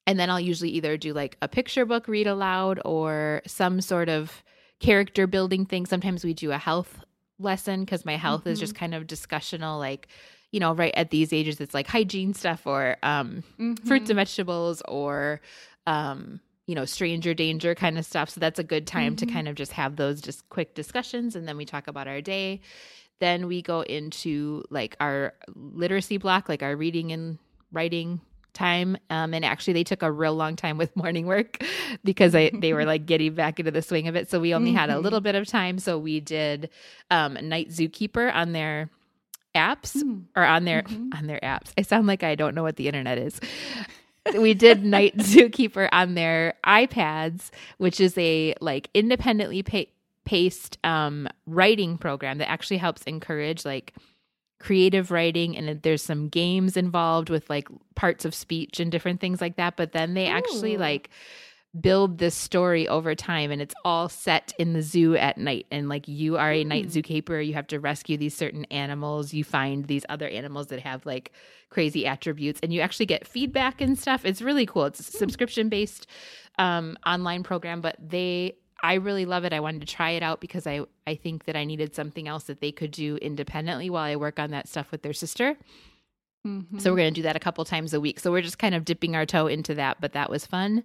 [0.08, 4.08] and then I'll usually either do like a picture book read aloud or some sort
[4.10, 4.44] of
[4.80, 5.86] character building thing.
[5.86, 7.04] Sometimes we do a health
[7.40, 10.08] lesson because my health is just kind of discussional, like,
[10.52, 13.44] you know, right at these ages, it's like hygiene stuff or um,
[13.84, 14.10] fruits Mhm.
[14.12, 15.42] and vegetables or,
[15.88, 18.30] um, you know, stranger danger kind of stuff.
[18.30, 19.34] So that's a good time to Mhm.
[19.34, 21.36] kind of just have those just quick discussions.
[21.36, 22.62] And then we talk about our day.
[23.20, 27.38] Then we go into like our literacy block, like our reading and
[27.72, 28.22] writing
[28.54, 31.62] time um, and actually they took a real long time with morning work
[32.06, 34.72] because I, they were like getting back into the swing of it so we only
[34.72, 36.70] had a little bit of time so we did
[37.12, 38.90] um, night zookeeper on their
[39.54, 40.24] apps Mm.
[40.38, 41.14] or on their Mhm.
[41.18, 43.42] on their apps i sound like i don't know what the internet is
[44.34, 49.92] we did Night Zookeeper on their iPads, which is a like independently pa-
[50.26, 53.94] paced um, writing program that actually helps encourage like
[54.60, 59.42] creative writing and there's some games involved with like parts of speech and different things
[59.42, 61.10] like that but then they actually like
[61.82, 65.90] build this story over time and it's all set in the zoo at night and
[65.90, 66.92] like you are a night Mm.
[67.04, 71.06] zookeeper you have to rescue these certain animals you find these other animals that have
[71.06, 71.32] like
[71.70, 75.68] crazy attributes and you actually get feedback and stuff it's really cool it's a subscription
[75.68, 76.08] based
[76.60, 80.40] um, online program but they i really love it i wanted to try it out
[80.40, 84.04] because i i think that i needed something else that they could do independently while
[84.04, 85.58] i work on that stuff with their sister
[86.48, 86.80] Mhm.
[86.80, 88.20] so we're going to do that a couple times a week.
[88.20, 90.84] So we're just kind of dipping our toe into that, but that was fun.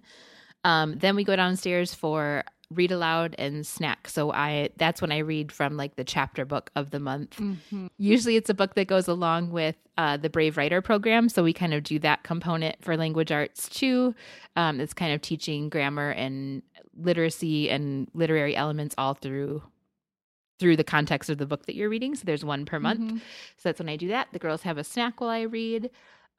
[0.63, 4.07] Um, then we go downstairs for read aloud and snack.
[4.07, 7.35] So I that's when I read from like the chapter book of the month.
[7.37, 7.89] Mhm.
[7.97, 11.27] Usually it's a book that goes along with uh, the Brave Writer program.
[11.27, 14.15] So we kind of do that component for language arts too.
[14.55, 16.61] Um, it's kind of teaching grammar and
[16.97, 19.63] literacy and literary elements all through
[20.59, 22.15] through the context of the book that you're reading.
[22.15, 22.99] So there's one per month.
[23.01, 23.17] Mhm.
[23.57, 24.27] So that's when I do that.
[24.31, 25.89] The girls have a snack while I read.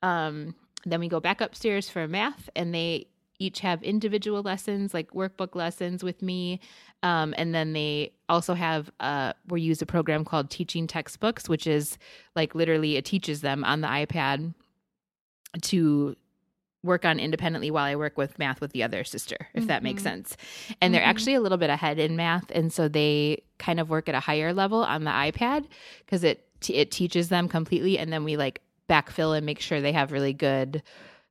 [0.02, 0.54] Um,
[0.86, 3.08] then we go back upstairs for math, and they
[3.42, 6.60] each have individual lessons, like workbook lessons with me.
[7.02, 11.66] Um, and then they also have, uh, we use a program called Teaching Textbooks, which
[11.66, 11.98] is
[12.36, 14.54] like literally it teaches them on the iPad
[15.62, 16.16] to
[16.84, 20.00] work on independently while I work with math with the other sister, if that makes
[20.02, 20.04] Mhm.
[20.04, 20.36] sense.
[20.80, 21.06] And they're Mhm.
[21.06, 24.20] actually a little bit ahead in math, and so they kind of work at a
[24.20, 25.66] higher level on the iPad
[26.04, 29.80] because it t- it teaches them completely, and then we like backfill and make sure
[29.80, 30.82] they have really good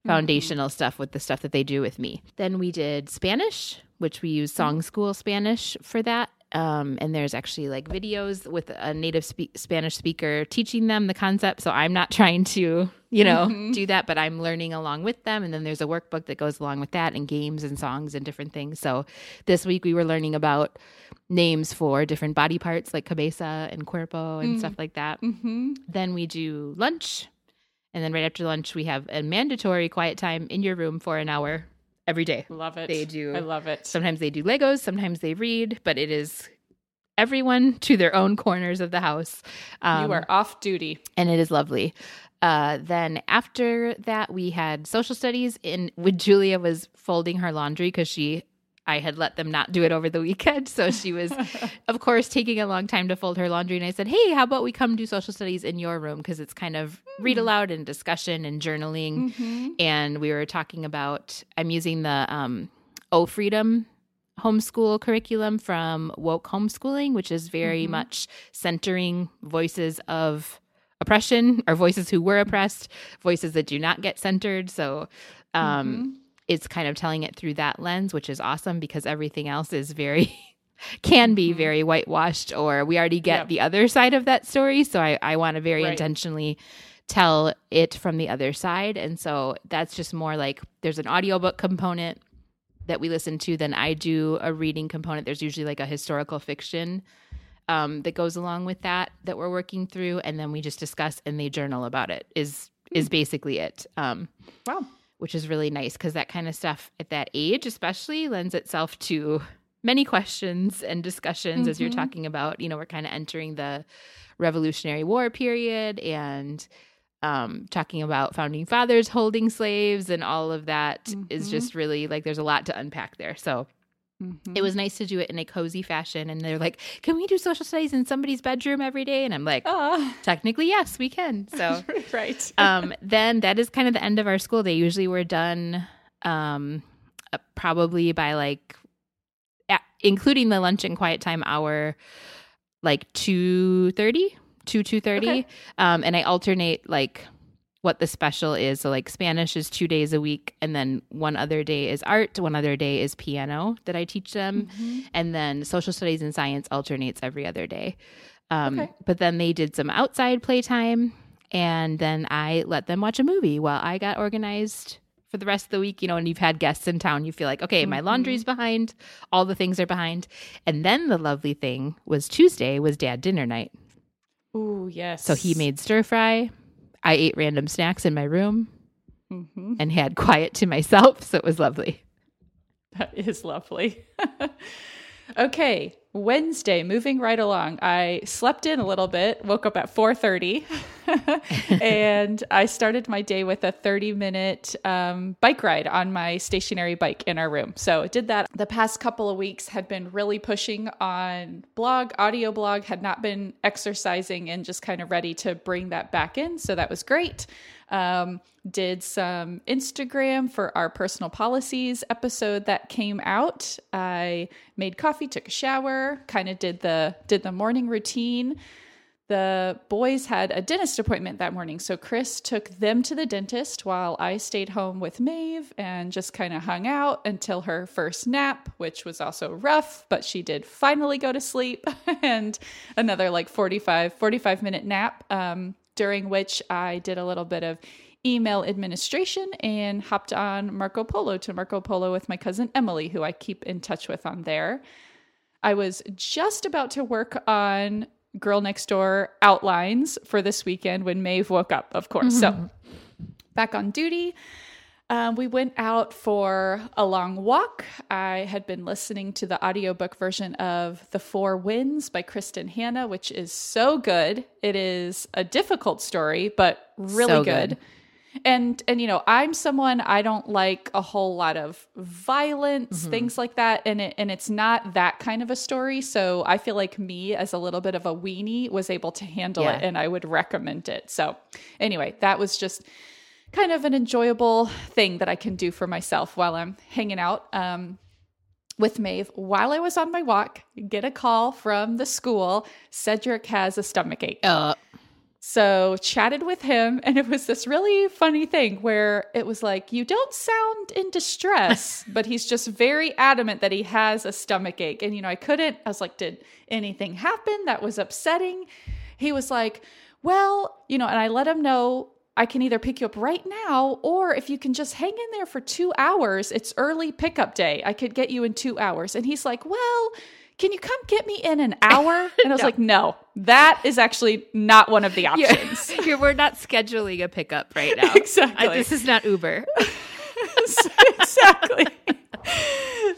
[0.06, 2.22] foundational stuff with the stuff that they do with me.
[2.38, 6.30] Then we did Spanish, which we use Song School Spanish for that.
[6.54, 11.14] Um, and there's actually like videos with a native spe- Spanish speaker teaching them the
[11.14, 11.62] concept.
[11.62, 13.74] So I'm not trying to, you know, Mhm.
[13.74, 15.44] do that, but I'm learning along with them.
[15.44, 18.26] And then there's a workbook that goes along with that and games and songs and
[18.26, 18.80] different things.
[18.82, 19.06] So
[19.46, 20.78] this week we were learning about
[21.30, 24.60] names for different body parts like cabeza and cuerpo and Mm.
[24.60, 25.22] stuff like that.
[25.22, 25.78] Mhm.
[25.88, 27.28] Then we do lunch.
[27.94, 31.18] And then right after lunch, we have a mandatory quiet time in your room for
[31.18, 31.66] an hour
[32.08, 32.46] every day.
[32.50, 32.88] Love it.
[32.88, 33.34] They do.
[33.36, 33.86] I love it.
[33.86, 36.50] Sometimes they do Legos, sometimes they read, but it is
[37.18, 39.44] everyone to their own corners of the house.
[39.82, 41.00] Um, you are off duty.
[41.18, 41.94] and it is lovely.
[42.42, 45.60] Uh, then after that, we had social studies.
[45.62, 48.44] In when Julia was folding her laundry because she,
[48.88, 51.32] I had let them not do it over the weekend, so she was,
[51.88, 53.78] of course, taking a long time to fold her laundry.
[53.78, 56.40] And I said, "Hey, how about we come do social studies in your room because
[56.40, 59.76] it's kind of read aloud and discussion and journaling." Mhm.
[59.80, 62.70] and we were talking about i'm using the um
[63.12, 63.86] o freedom
[64.40, 67.90] homeschool curriculum from woke homeschooling which is very Mhm.
[67.92, 70.60] much centering voices of
[71.00, 72.88] oppression or voices who were oppressed
[73.22, 75.08] voices that do not get centered so
[75.54, 76.16] um Mhm.
[76.48, 79.92] It's kind of telling it through that lens which is awesome because everything else is
[79.92, 80.34] very
[81.02, 81.58] can be Mhm.
[81.58, 83.48] very whitewashed or we already get Yep.
[83.50, 85.92] the other side of that story so i, I want to very Right.
[85.92, 86.58] intentionally
[87.08, 91.58] tell it from the other side and so that's just more like there's an audiobook
[91.58, 92.20] component
[92.88, 96.40] that we listen to then i do a reading component there's usually like a historical
[96.40, 97.02] fiction
[97.70, 101.22] um, that goes along with that that we're working through and then we just discuss
[101.26, 104.28] and they journal about it is is basically it um,
[104.66, 104.86] Wow.
[105.22, 108.98] Which is really nice because that kind of stuff at that age especially lends itself
[108.98, 109.40] to
[109.84, 111.96] many questions and discussions as you're Mhm.
[111.96, 113.86] talking about you know we're kind of entering the
[114.40, 116.68] revolutionary war period and
[117.24, 121.52] um, talking about founding fathers holding slaves and all of that is Mhm.
[121.52, 123.68] just really like there's a lot to unpack there so
[124.22, 124.56] Mhm.
[124.56, 127.26] it was nice to do it in a cozy fashion and they're like can we
[127.28, 130.16] do social studies in somebody's bedroom every day and i'm like Ah.
[130.22, 132.52] technically yes we can so right.
[132.58, 134.74] um, then that is kind of the end of our school day.
[134.74, 135.88] Usually we're done
[136.24, 136.84] um,
[137.34, 138.76] uh, probably by like,
[139.70, 141.96] a including the lunch and quiet time hour,
[142.84, 145.18] like 2.30, 2, 2.30.
[145.18, 145.48] Okay.
[145.78, 147.26] Um, and I alternate like
[147.82, 148.80] what the special is.
[148.82, 150.56] So like Spanish is two days a week.
[150.62, 152.40] And then one other day is art.
[152.40, 155.06] One other day is piano that I teach them Mhm.
[155.14, 157.96] and then social studies and science alternates every other day.
[158.52, 158.92] Um, Okay.
[159.06, 161.14] But then they did some outside playtime,
[161.52, 164.98] and then I let them watch a movie while I got organized
[165.30, 166.02] for the rest of the week.
[166.02, 168.06] You know, and you've had guests in town, you feel like, okay, my Mhm.
[168.06, 168.94] laundry's behind,
[169.32, 170.28] all the things are behind.
[170.68, 173.72] And then the lovely thing was Tuesday was dad dinner night.
[174.56, 175.24] Ooh, yes.
[175.24, 176.50] So he made stir fry.
[177.04, 178.68] I ate random snacks in my room
[179.32, 179.78] Mhm.
[179.80, 181.24] and had quiet to myself.
[181.24, 182.04] So it was lovely.
[182.98, 184.06] That is lovely.
[185.38, 187.80] Okay, Wednesday, moving right along.
[187.82, 190.66] I slept in a little bit, woke up at 4:30,
[191.82, 197.24] and I started my day with a 30-minute um, bike ride on my stationary bike
[197.28, 197.74] in our room.
[197.78, 198.48] So I did that.
[198.54, 203.22] The past couple of weeks had been really pushing on blog, audio blog, had not
[203.22, 206.60] been exercising, and just kind of ready to bring that back in.
[206.60, 207.48] So that was great.
[207.92, 213.78] Um, did some Instagram for our personal policies episode that came out.
[213.92, 218.58] I made coffee, took a shower, kind of did the did the morning routine.
[219.32, 223.86] The boys had a dentist appointment that morning, so Chris took them to the dentist
[223.86, 228.28] while I stayed home with Maeve and just kind of hung out until her first
[228.28, 231.86] nap, which was also rough, but she did finally go to sleep
[232.22, 232.60] and
[232.98, 235.24] another like 45 45 minute nap.
[235.32, 237.78] Um, during which I did a little bit of
[238.26, 243.24] email administration and hopped on Marco Polo to Marco Polo with my cousin Emily, who
[243.24, 244.84] I keep in touch with on there.
[245.64, 248.08] I was just about to work on
[248.40, 252.40] Girl Next Door outlines for this weekend when Maeve woke up, of course.
[252.42, 252.66] Mm-hmm.
[252.66, 252.70] So
[253.56, 254.36] back on duty.
[255.12, 257.84] Um, we went out for a long walk.
[258.10, 263.10] I had been listening to the audiobook version of The Four Winds by Kristin Hannah,
[263.10, 264.46] which is so good.
[264.62, 267.70] It is a difficult story, but really so good.
[267.72, 267.78] good.
[268.46, 273.10] And and you know, I'm someone I don't like a whole lot of violence, mm-hmm.
[273.10, 276.00] things like that, and it and it's not that kind of a story.
[276.00, 279.26] So I feel like me as a little bit of a weenie was able to
[279.26, 279.76] handle yeah.
[279.76, 281.12] it, and I would recommend it.
[281.12, 281.36] So
[281.82, 282.84] anyway, that was just
[283.52, 287.48] kind of an enjoyable thing that I can do for myself while I'm hanging out
[287.54, 287.98] um,
[288.78, 289.30] with Maeve.
[289.36, 292.66] While I was on my walk, get a call from the school.
[292.90, 294.40] Cedric has a stomach ache.
[294.44, 294.76] Uh.
[295.44, 299.92] So chatted with him, and it was this really funny thing where it was like,
[299.92, 304.80] "You don't sound in distress," but he's just very adamant that he has a stomach
[304.80, 305.02] ache.
[305.02, 305.78] And you know, I couldn't.
[305.84, 308.66] I was like, "Did anything happen that was upsetting?"
[309.18, 309.84] He was like,
[310.22, 312.12] "Well, you know," and I let him know
[312.42, 315.26] I can either pick you up right now, or if you can just hang in
[315.34, 317.84] there for two hours, it's early pickup day.
[317.86, 319.14] I could get you in two hours.
[319.16, 320.12] And he's like, Well,
[320.58, 322.32] can you come get me in an hour?
[322.44, 322.66] And I was no.
[322.66, 325.92] like, No, that is actually not one of the options.
[326.04, 328.12] You're, we're not scheduling a pickup right now.
[328.16, 328.68] exactly.
[328.70, 329.64] I, this is not Uber.
[331.20, 331.86] exactly.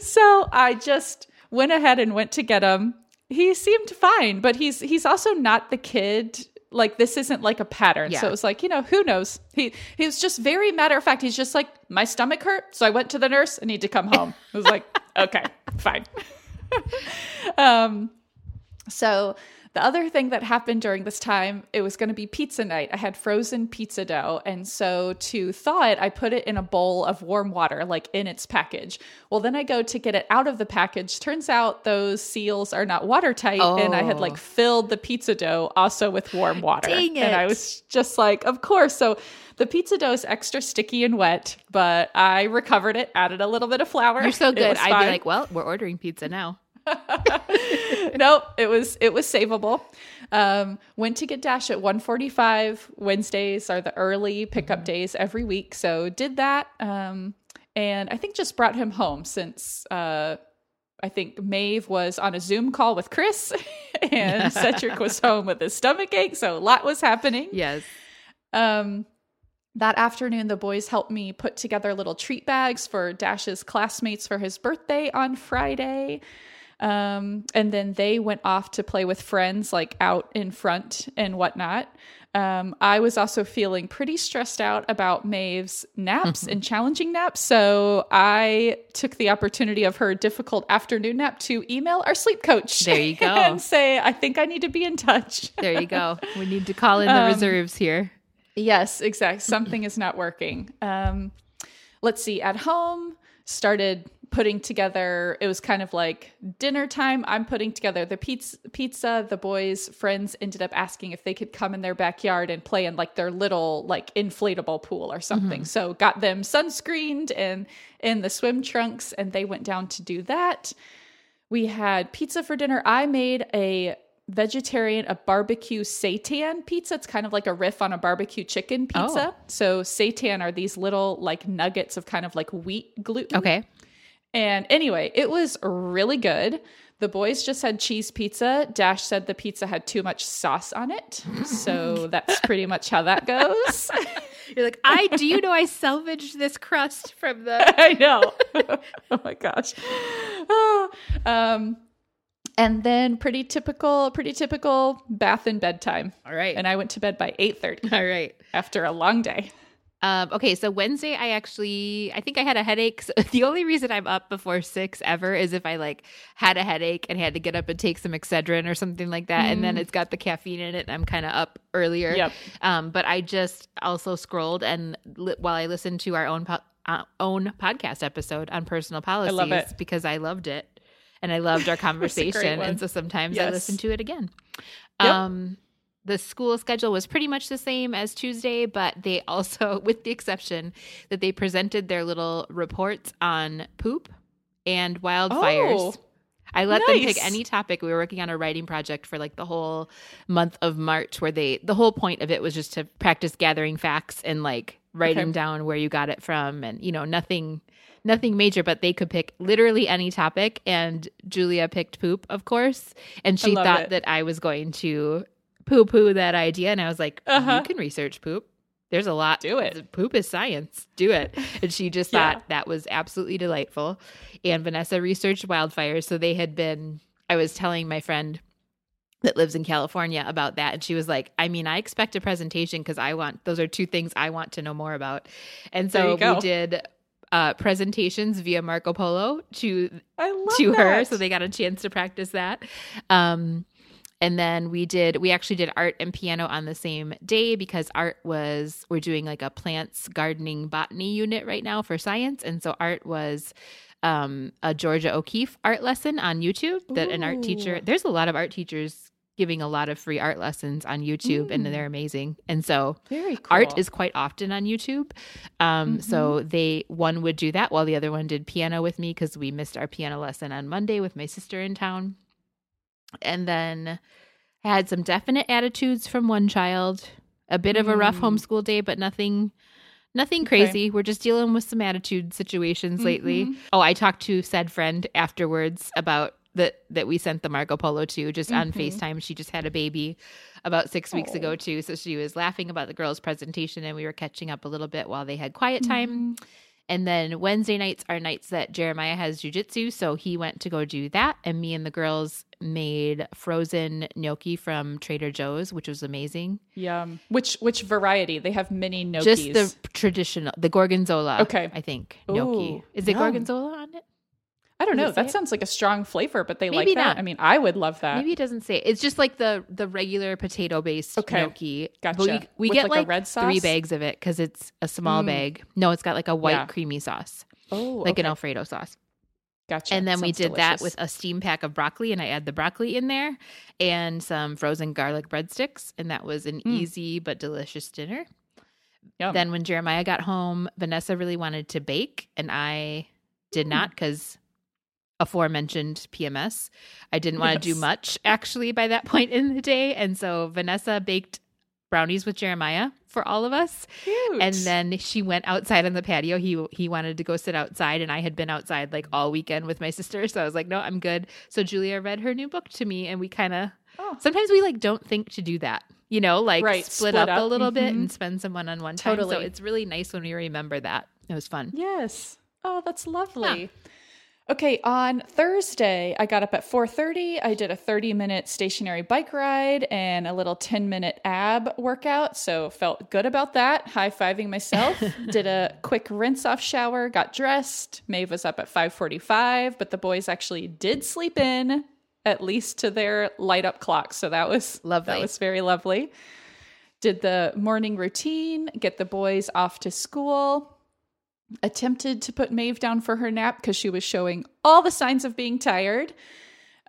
[0.00, 2.92] so I just went ahead and went to get him.
[3.30, 7.64] He seemed fine, but he's he's also not the kid like this isn't like a
[7.64, 8.10] pattern.
[8.10, 8.20] Yeah.
[8.20, 9.40] So it was like, you know, who knows?
[9.52, 11.22] He he was just very matter of fact.
[11.22, 13.58] He's just like, my stomach hurt, so I went to the nurse.
[13.62, 14.34] I need to come home.
[14.52, 14.84] I was like,
[15.16, 15.44] okay,
[15.78, 16.04] fine.
[17.58, 18.10] um,
[18.88, 19.36] so
[19.74, 22.90] the other thing that happened during this time, it was going to be pizza night.
[22.92, 24.40] I had frozen pizza dough.
[24.46, 28.08] And so to thaw it, I put it in a bowl of warm water, like
[28.12, 29.00] in its package.
[29.30, 31.18] Well, then I go to get it out of the package.
[31.18, 33.58] Turns out those seals are not watertight.
[33.60, 33.76] Oh.
[33.76, 34.36] And I had like oh.
[34.36, 36.88] filled the pizza dough also with warm water.
[36.88, 37.24] Dang it.
[37.24, 38.96] And I was just like, of course.
[38.96, 39.18] So
[39.56, 43.68] the pizza dough is extra sticky and wet, but I recovered it, added a little
[43.68, 44.22] bit of flour.
[44.22, 44.76] You're so good.
[44.76, 46.60] I'd be like, well, we're ordering pizza now.
[48.16, 49.80] nope, it was it was savable.
[50.32, 52.90] Um, went to get Dash at 1:45.
[52.96, 54.84] Wednesdays are the early pickup mm-hmm.
[54.84, 56.68] days every week, so did that.
[56.80, 57.34] Um,
[57.76, 60.36] and I think just brought him home since uh,
[61.02, 63.52] I think Maeve was on a Zoom call with Chris,
[64.02, 67.48] and Cedric was home with his stomach ache, so a lot was happening.
[67.52, 67.82] Yes.
[68.52, 69.06] Um,
[69.76, 74.38] that afternoon, the boys helped me put together little treat bags for Dash's classmates for
[74.38, 76.20] his birthday on Friday.
[76.84, 81.38] Um, and then they went off to play with friends, like out in front and
[81.38, 81.88] whatnot.
[82.34, 86.50] Um, I was also feeling pretty stressed out about Maeve's naps mm-hmm.
[86.50, 87.40] and challenging naps.
[87.40, 92.80] So I took the opportunity of her difficult afternoon nap to email our sleep coach.
[92.80, 93.26] There you go.
[93.34, 95.56] And say, I think I need to be in touch.
[95.56, 96.18] there you go.
[96.38, 98.10] We need to call in the um, reserves here.
[98.56, 99.40] Yes, exactly.
[99.40, 100.70] Something is not working.
[100.82, 101.32] Um,
[102.02, 102.42] let's see.
[102.42, 107.24] At home, started putting together it was kind of like dinner time.
[107.26, 111.52] I'm putting together the pizza pizza the boys friends ended up asking if they could
[111.52, 115.60] come in their backyard and play in like their little like inflatable pool or something.
[115.60, 115.64] Mm-hmm.
[115.64, 117.66] so got them sunscreened and
[118.00, 120.72] in the swim trunks and they went down to do that.
[121.50, 122.82] We had pizza for dinner.
[122.84, 123.96] I made a
[124.28, 126.94] vegetarian a barbecue seitan pizza.
[126.94, 129.28] It's kind of like a riff on a barbecue chicken pizza.
[129.28, 129.34] Oh.
[129.48, 133.36] so seitan are these little like nuggets of kind of like wheat gluten.
[133.38, 133.64] Okay
[134.34, 136.60] and anyway, it was really good.
[137.00, 138.68] The boys just had cheese pizza.
[138.72, 141.24] Dash said the pizza had too much sauce on it.
[141.44, 143.90] So that's pretty much how that goes.
[144.56, 148.32] You're like, I do you know I salvaged this crust from the I know.
[149.10, 149.74] oh my gosh.
[150.48, 150.90] Oh.
[151.26, 151.76] Um
[152.56, 156.12] And then pretty typical, pretty typical bath and bedtime.
[156.24, 156.54] All right.
[156.56, 158.34] And I went to bed by 8:30 All right.
[158.52, 159.50] after a long day.
[160.04, 163.00] Um, okay, so Wednesday, I actually, I think I had a headache.
[163.00, 166.02] So the only reason I'm up before six ever is if I like
[166.34, 169.28] had a headache and had to get up and take some Excedrin or something like
[169.28, 172.14] that, and then it's got the caffeine in it, and I'm kind of up earlier.
[172.14, 172.32] Yep.
[172.60, 176.58] Um, but I just also scrolled and li- while I listened to our own po-
[176.84, 179.78] uh, own podcast episode on personal policies it.
[179.78, 180.68] because I loved it
[181.22, 184.28] and I loved our conversation, and so sometimes I listen to it again.
[185.00, 185.10] Yep.
[185.10, 185.56] Um,
[186.04, 190.10] the school schedule was pretty much the same as Tuesday, but they also, with the
[190.10, 190.72] exception
[191.08, 194.08] that they presented their little reports on poop
[194.66, 195.30] and wildfires.
[195.78, 195.94] Oh,
[196.56, 197.82] I let them pick any topic.
[197.82, 199.90] We were working on a writing project for like the whole
[200.28, 203.76] month of March, where they, the whole point of it was just to practice gathering
[203.76, 205.32] facts and like writing Okay.
[205.32, 207.60] down where you got it from and, you know, nothing.
[208.06, 210.60] Nothing major, but they could pick literally any topic.
[210.66, 212.92] And Julia picked poop, of course.
[213.24, 213.90] And she thought it.
[213.90, 215.24] that I was going to
[215.66, 216.70] poo poo that idea.
[216.72, 217.56] And I was like, Uh-huh.
[217.56, 218.46] you can research poop.
[218.90, 219.40] There's a lot.
[219.40, 219.90] Do it.
[219.92, 220.86] Poop is science.
[220.96, 221.36] Do it.
[221.62, 222.34] And she just Yeah.
[222.34, 223.98] thought that was absolutely delightful.
[224.44, 226.04] And Vanessa researched wildfires.
[226.04, 228.38] So they had been, I was telling my friend
[229.22, 230.74] that lives in California about that.
[230.74, 233.66] And she was like, I mean, I expect a presentation because I want, those are
[233.66, 235.28] two things I want to know more about.
[235.72, 236.82] And so we did
[237.32, 239.88] uh, presentations via Marco Polo to
[240.58, 242.62] to her so they got a chance to practice that
[243.10, 243.64] um
[244.20, 247.90] and then we did we actually did art and piano on the same day because
[247.94, 252.62] art was we're doing like a plants gardening botany unit right now for science and
[252.62, 253.52] so art was
[254.02, 258.28] um a Georgia O'Keeffe art lesson on YouTube that an art teacher there's a lot
[258.28, 261.72] of art teachers giving a lot of free art lessons on YouTube and Mm.
[261.72, 263.46] they're amazing and so Very cool.
[263.50, 265.10] art is quite often on YouTube.
[265.58, 266.48] Um, So Mm-hmm.
[266.48, 269.50] they one would do that while the other one did piano with me because we
[269.50, 272.14] missed our piano lesson on Monday with my sister in town.
[273.22, 273.98] And then
[274.64, 277.08] I had some definite attitudes from one child.
[277.50, 278.20] A bit of a rough Mm.
[278.36, 279.52] homeschool day, but nothing
[280.16, 280.48] nothing Okay.
[280.64, 280.90] crazy.
[280.90, 283.46] We're just dealing with some attitude situations lately.
[283.46, 283.56] Mhm.
[283.72, 288.04] Oh, I talked to said friend afterwards about that that we sent the Marco Polo
[288.04, 288.76] to just on Mhm.
[288.92, 289.20] FaceTime.
[289.22, 290.16] She just had a baby
[290.64, 291.38] about six weeks Oh.
[291.38, 291.82] ago too.
[291.82, 294.86] So she was laughing about the girls' presentation and we were catching up a little
[294.88, 296.36] bit while they had quiet time.
[296.36, 296.44] Mhm.
[296.88, 299.92] And then Wednesday nights are nights that Jeremiah has jujitsu.
[299.92, 301.36] So he went to go do that.
[301.42, 306.60] And me and the girls made frozen gnocchi from Trader Joe's, which was amazing.
[306.74, 307.20] Yum.
[307.28, 308.38] Which which variety?
[308.38, 309.24] They have mini gnocchis.
[309.24, 311.38] Just the traditional, the gorgonzola.
[311.42, 311.70] Okay.
[311.72, 312.74] I think gnocchi.
[312.74, 313.20] Ooh, Is it yum.
[313.20, 314.04] gorgonzola on it?
[314.80, 315.12] I don't Does know.
[315.12, 315.30] That it?
[315.30, 317.06] sounds like a strong flavor, but they Maybe like that.
[317.14, 317.18] not.
[317.18, 318.16] I mean, I would love that.
[318.18, 318.78] Maybe it doesn't say.
[318.78, 321.42] It's just like the the regular potato based Okay.
[321.42, 321.88] gnocchi.
[322.02, 322.48] But Gotcha.
[322.58, 325.22] we, we With, get like, a like, three bags of it because it's a small
[325.22, 325.26] Mm.
[325.26, 325.62] bag.
[325.76, 326.66] No, it's got like a white Yeah.
[326.66, 328.26] creamy sauce, oh, like an.
[328.26, 328.96] Alfredo sauce.
[329.68, 329.94] Gotcha.
[329.94, 332.44] And then we Sounds did that with a steam pack of broccoli, and I add
[332.44, 333.38] the broccoli in there
[333.80, 336.70] and some frozen garlic breadsticks, and that was an Mm.
[336.80, 338.26] easy but delicious dinner.
[339.20, 339.32] Yum.
[339.32, 343.06] Then when Jeremiah got home, Vanessa really wanted to bake, and I
[343.52, 343.70] did Mm.
[343.70, 344.36] not because
[345.20, 346.70] aforementioned PMS.
[347.12, 350.48] I didn't want to do much actually by that point in the day, and so
[350.52, 351.40] Vanessa baked
[351.90, 353.86] brownies with Jeremiah for all of us.
[354.02, 354.42] Cute.
[354.42, 356.38] And then she went outside on the patio.
[356.38, 359.66] He he wanted to go sit outside, and I had been outside like all weekend
[359.66, 360.26] with my sister.
[360.28, 361.28] So I was like, no, I'm good.
[361.48, 364.16] So Julia read her new book to me, and we kind of Oh.
[364.18, 365.84] sometimes we like don't think to do that.
[366.08, 367.98] You know, like Right, split, split up, a little bit Mhm.
[368.00, 369.20] and spend some one on one time.
[369.20, 371.06] So it's really nice when we remember that.
[371.28, 371.70] It was fun.
[371.74, 372.36] Yes.
[372.64, 373.70] Oh, that's lovely.
[374.50, 377.40] Okay, on Thursday, I got up at 4:30.
[377.42, 383.10] I did a 30-minute stationary bike ride and a little 10-minute ab workout, so felt
[383.10, 383.88] good about that.
[383.88, 385.02] High-fiving myself.
[385.30, 388.02] did a quick rinse-off shower, got dressed.
[388.06, 391.84] Maeve was up at 5:45, but the boys actually did sleep in
[392.26, 395.14] at least to their light up clock so that was Lovely.
[395.14, 396.12] That was very lovely.
[397.00, 400.73] Did the morning routine, get the boys off to school
[401.62, 405.24] attempted to put Maeve down for her nap because she was showing all the signs
[405.24, 406.12] of being tired.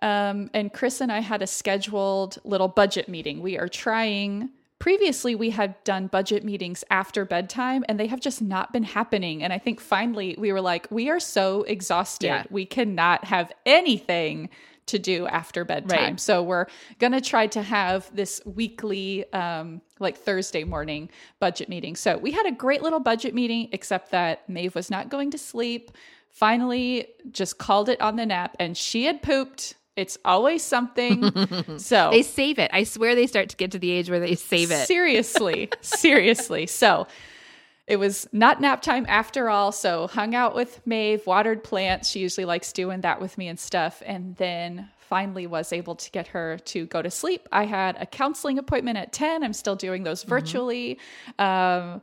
[0.02, 3.40] Um, and Chris and I had a scheduled little budget meeting.
[3.40, 4.50] We are trying.
[4.78, 9.42] Previously, we had done budget meetings after bedtime, and they have just not been happening.
[9.42, 12.26] And I think finally we were like, we are so exhausted.
[12.26, 12.44] Yeah.
[12.50, 14.50] We cannot have anything
[14.86, 15.98] to do after bedtime.
[15.98, 16.20] Right.
[16.20, 16.66] So we're
[16.98, 21.10] gonna try to have this weekly, um, like Thursday morning
[21.40, 21.96] budget meeting.
[21.96, 25.38] So we had a great little budget meeting, except that Maeve was not going to
[25.38, 25.90] sleep.
[26.30, 29.74] Finally, just called it on the nap, and she had pooped.
[29.96, 31.32] It's always something.
[31.78, 32.70] so They save it.
[32.74, 34.86] I swear they start to get to the age where they save it.
[34.86, 36.66] Seriously, seriously.
[36.66, 37.06] So
[37.86, 39.70] it was not nap time after all.
[39.72, 42.10] So hung out with Maeve, watered plants.
[42.10, 44.02] She usually likes doing that with me and stuff.
[44.04, 47.48] And then finally was able to get her to go to sleep.
[47.52, 49.44] I had a counseling appointment at 10.
[49.44, 50.98] I'm still doing those virtually.
[51.38, 52.02] Um,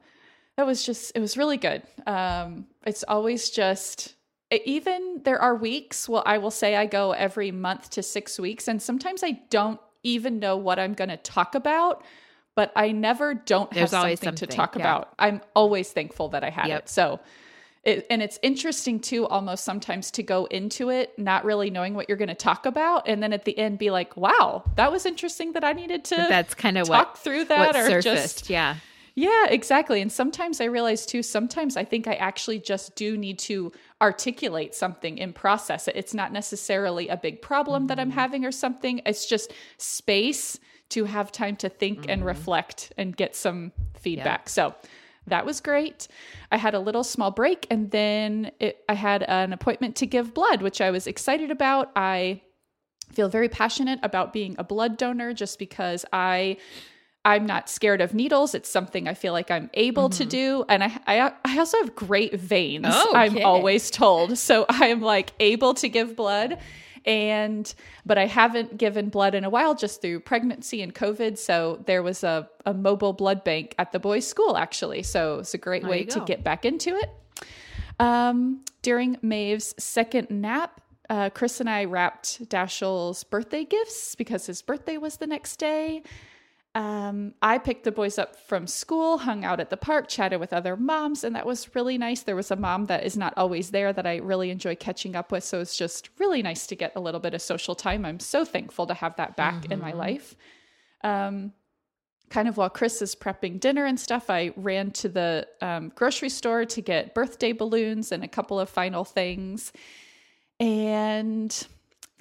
[0.56, 1.84] that was just, it was really good.
[2.06, 4.16] Um, it's always just,
[4.52, 8.68] even there are weeks, well, I will say I go every month to six weeks,
[8.68, 12.04] and sometimes I don't even know what I'm going to talk about,
[12.56, 14.82] but I never don't have There's something, always to talk yeah.
[14.82, 15.14] about.
[15.18, 16.84] I'm always thankful that I had Yep.
[16.84, 16.90] it.
[16.90, 17.20] So,
[17.84, 22.08] it, and it's interesting too, almost sometimes to go into it not really knowing what
[22.08, 25.06] you're going to talk about, and then at the end be like, "Wow, that was
[25.06, 28.04] interesting that I needed to That's kind of talk what through that or surfaced.
[28.04, 28.78] just yeah.
[29.16, 30.02] yeah, exactly.
[30.02, 34.74] And sometimes I realize too, sometimes I think I actually just do need to articulate
[34.74, 35.98] something and process it.
[35.98, 38.16] It's not necessarily a big problem that I'm mm.
[38.16, 39.02] having or something.
[39.06, 40.58] It's just space
[40.94, 42.28] to have time to think and mm-hmm.
[42.28, 44.50] reflect and get some feedback.
[44.50, 44.76] So
[45.28, 46.08] that was great.
[46.52, 50.34] I had a little small break and then it, I had an appointment to give
[50.34, 51.92] blood, which I was excited about.
[51.96, 52.42] I
[53.12, 56.58] feel very passionate about being a blood donor just because I
[57.26, 58.54] I'm not scared of needles.
[58.54, 60.30] It's something I feel like I'm able to mm-hmm.
[60.30, 62.86] do, and I, I I also have great veins.
[62.90, 66.58] Oh, I'm always told, so I am like able to give blood,
[67.06, 67.74] and
[68.06, 71.38] but I haven't given blood in a while, just through pregnancy and COVID.
[71.38, 75.54] So there was a a mobile blood bank at the boys' school actually, so it's
[75.54, 77.10] a great way to get back into it.
[78.00, 84.62] Um, during Maeve's second nap, uh, Chris and I wrapped Dashiell's birthday gifts because his
[84.62, 86.04] birthday was the next day.
[86.76, 90.54] Um, I picked the boys up from school, hung out at the park, chatted with
[90.54, 92.24] other moms, and that was really nice.
[92.24, 95.32] There was a mom that is not always there that I really enjoy catching up
[95.32, 95.44] with.
[95.44, 98.06] So it's just really nice to get a little bit of social time.
[98.06, 100.36] I'm so thankful to have that back in my life.
[101.04, 101.54] Um,
[102.30, 106.30] kind of while Chris is prepping dinner and stuff, I ran to the um, grocery
[106.30, 109.72] store to get birthday balloons and a couple of final things
[110.60, 111.68] and